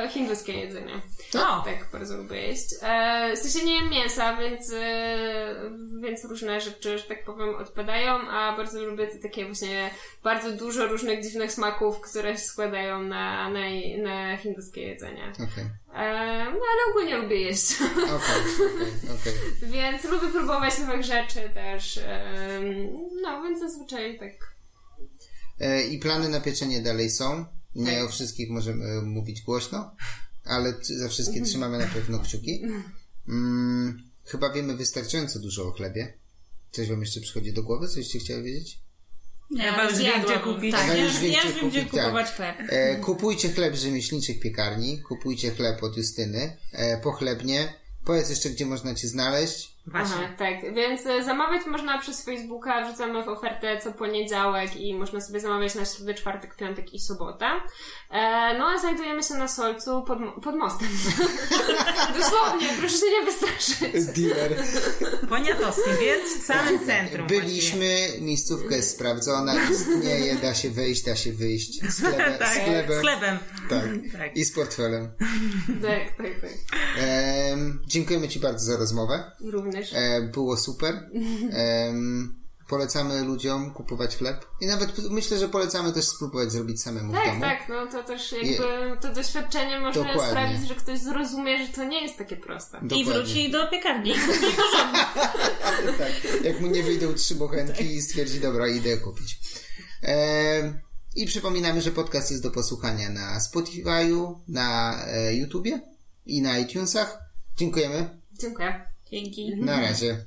hinduskie 0.10 0.54
jedzenie. 0.54 1.02
No. 1.34 1.62
Tak, 1.66 1.88
bardzo 1.92 2.18
lubię 2.18 2.36
jeść. 2.48 2.66
E, 2.82 3.34
w 3.36 3.40
sensie 3.40 3.66
nie 3.66 3.76
jem 3.76 3.90
mięsa, 3.90 4.38
więc, 4.38 4.74
e, 4.74 5.56
więc 6.02 6.26
różne 6.26 6.62
rzeczy, 6.62 6.98
że 6.98 7.04
tak 7.04 7.26
powiem, 7.26 7.56
odpadają, 7.56 8.30
a 8.30 8.58
bardzo 8.58 8.84
lubię 8.86 9.08
te 9.08 9.18
takie 9.20 9.46
właśnie 9.46 9.90
bardzo 10.24 10.52
dużo 10.52 10.88
różnych 10.88 11.24
dziwnych 11.24 11.52
smaków, 11.52 12.02
które 12.02 12.32
się 12.34 12.44
składają 12.44 13.02
na, 13.04 13.50
na, 13.50 13.60
na 14.04 14.38
hinduskie 14.38 14.82
jedzenie. 14.82 15.32
Okej, 15.34 15.64
E, 15.96 16.46
no 16.46 16.60
ale 16.72 16.92
ogólnie 16.92 17.18
lubię 17.18 17.42
jeść. 17.42 17.76
okej, 17.92 18.16
okej, 18.16 19.16
okej. 19.20 19.34
Więc 19.72 20.04
lubię 20.04 20.28
próbować 20.28 20.80
nowych 20.80 21.04
rzeczy 21.04 21.50
też. 21.54 21.98
em, 21.98 22.90
No, 23.22 23.44
więc 23.44 23.60
zazwyczaj 23.60 24.20
tak. 24.20 24.32
E, 25.60 25.84
I 25.84 26.00
plany 26.00 26.30
na 26.30 26.40
pieczenie 26.42 26.82
dalej 26.82 27.10
są. 27.10 27.46
Nie 27.76 27.96
Tak. 27.96 28.06
o 28.06 28.10
wszystkich 28.10 28.50
możemy 28.50 28.86
e, 28.86 29.02
mówić 29.02 29.42
głośno, 29.42 29.96
ale 30.46 30.74
za 30.82 31.10
wszystkie 31.10 31.42
trzymamy 31.42 31.78
na 31.78 31.88
pewno 31.88 32.20
kciuki. 32.20 32.64
Mm, 33.28 34.04
chyba 34.26 34.54
wiemy 34.54 34.78
wystarczająco 34.78 35.40
dużo 35.40 35.68
o 35.68 35.72
chlebie. 35.72 36.14
Coś 36.72 36.90
wam 36.90 37.02
jeszcze 37.02 37.22
przychodzi 37.22 37.54
do 37.54 37.64
głowy? 37.64 37.88
Coś 37.88 38.08
chciały 38.08 38.44
wiedzieć? 38.44 38.80
Nie, 39.52 39.70
Ewa 39.70 39.84
już 39.84 39.94
wie, 39.94 39.98
zjadłam. 40.00 40.26
gdzie 40.26 40.40
kupić. 40.40 40.72
Tak, 40.72 40.88
ja, 40.88 40.96
ja 40.96 41.20
wiem, 41.20 41.32
gdzie 41.32 41.60
kupić, 41.60 41.74
tak. 41.74 41.90
kupować 41.90 42.28
chleb. 42.28 42.56
E, 42.60 42.96
kupujcie 42.96 43.50
chleb 43.50 43.78
z 43.78 43.82
rzemieślniczych 43.82 44.40
piekarni, 44.40 45.02
kupujcie 45.02 45.52
chleb 45.52 45.84
od 45.84 45.98
Justyny, 45.98 46.58
e, 46.72 46.98
pochlebnie. 46.98 47.74
Powiedz 48.06 48.30
jeszcze, 48.30 48.50
gdzie 48.50 48.66
można 48.66 48.96
cię 48.96 49.08
znaleźć. 49.08 49.76
Właśnie. 49.88 50.16
Aha, 50.16 50.34
tak. 50.38 50.74
Więc 50.74 51.06
e, 51.06 51.24
zamawiać 51.24 51.66
można 51.66 51.98
przez 52.00 52.26
Facebooka, 52.26 52.86
wrzucamy 52.88 53.24
w 53.24 53.28
ofertę 53.28 53.82
co 53.84 53.92
poniedziałek 53.92 54.76
i 54.76 54.96
można 54.96 55.22
sobie 55.22 55.40
zamawiać 55.40 55.76
na 55.76 55.86
środę, 55.86 56.14
czwartek, 56.14 56.56
piątek 56.56 56.94
i 56.94 57.00
sobotę. 57.00 57.46
E, 58.10 58.58
no 58.60 58.66
a 58.66 58.78
znajdujemy 58.80 59.24
się 59.24 59.34
na 59.34 59.48
Solcu 59.48 60.02
pod, 60.08 60.18
pod 60.44 60.56
mostem. 60.56 60.88
Dosłownie, 62.20 62.68
proszę 62.80 62.98
się 62.98 63.06
nie 63.20 63.26
wystraszyć. 63.26 64.06
Dealer. 64.06 64.64
Poniatowski, 65.30 65.90
więc 66.02 66.44
w 66.44 66.46
samym 66.46 66.86
centrum. 66.86 67.28
Byliśmy, 67.28 68.08
miejscówka 68.20 68.76
jest 68.76 68.92
sprawdzona, 68.96 69.54
istnieje, 69.72 70.36
da 70.36 70.54
się 70.54 70.70
wejść, 70.70 71.04
da 71.04 71.16
się 71.16 71.34
wyjść. 71.34 71.82
Z 71.94 72.00
chlebem, 72.00 72.38
Tak, 72.40 72.48
z 72.58 72.60
chlebem. 72.60 72.98
z 72.98 73.02
chlebem. 73.02 73.38
Tak. 73.70 73.82
Tak. 74.22 74.38
I 74.38 74.46
z 74.46 74.54
portfelem. 74.54 75.10
Tak, 75.82 76.18
tak, 76.18 76.42
tak. 76.42 76.50
Em, 76.98 77.82
dziękujemy 77.88 78.28
Ci 78.28 78.40
bardzo 78.40 78.66
za 78.66 78.78
rozmowę. 78.78 79.32
Również. 79.44 79.71
E, 79.94 80.22
było 80.22 80.58
super. 80.58 80.94
Em, 81.54 82.42
polecamy 82.70 83.22
ludziom 83.22 83.74
kupować 83.74 84.16
chleb. 84.18 84.46
I 84.62 84.66
nawet 84.68 85.10
myślę, 85.10 85.38
że 85.38 85.50
polecamy 85.50 85.94
też 85.94 86.06
spróbować 86.08 86.52
zrobić 86.52 86.82
samemu 86.82 87.12
w 87.12 87.16
Tak, 87.16 87.26
domu. 87.28 87.42
tak, 87.42 87.70
no 87.70 87.88
to 87.88 88.04
też 88.04 88.32
jakby 88.32 88.98
to 89.02 89.14
doświadczenie 89.14 89.80
może 89.80 90.00
Dokładnie. 90.00 90.30
sprawić, 90.32 90.68
że 90.68 90.76
ktoś 90.76 91.00
zrozumie, 91.00 91.66
że 91.66 91.74
to 91.74 91.84
nie 91.84 92.02
jest 92.02 92.18
takie 92.18 92.38
proste. 92.38 92.78
I 92.78 92.88
Dokładnie. 92.88 93.14
wróci 93.14 93.52
do 93.52 93.68
piekarni. 93.68 94.14
tak. 95.98 96.44
Jak 96.44 96.62
mu 96.62 96.68
nie 96.68 96.84
wyjdą 96.84 97.14
trzy 97.14 97.36
bochenki 97.36 97.84
i 97.86 98.02
stwierdzi, 98.02 98.40
dobra, 98.40 98.68
idę 98.68 98.98
kupić. 98.98 99.40
E, 100.04 100.74
I 101.16 101.26
przypominamy, 101.26 101.82
że 101.82 101.92
podcast 101.92 102.32
jest 102.32 102.44
do 102.44 102.52
posłuchania 102.52 103.10
na 103.10 103.40
Spotify'u, 103.40 104.36
na 104.48 104.98
e, 105.08 105.36
YouTubie 105.36 105.82
i 106.26 106.42
na 106.42 106.60
iTunesach. 106.60 107.20
Dziękujemy. 107.58 108.20
Dziękuję. 108.42 108.91
Dzięki. 109.12 109.56
Na 109.56 109.82
razie. 109.82 110.26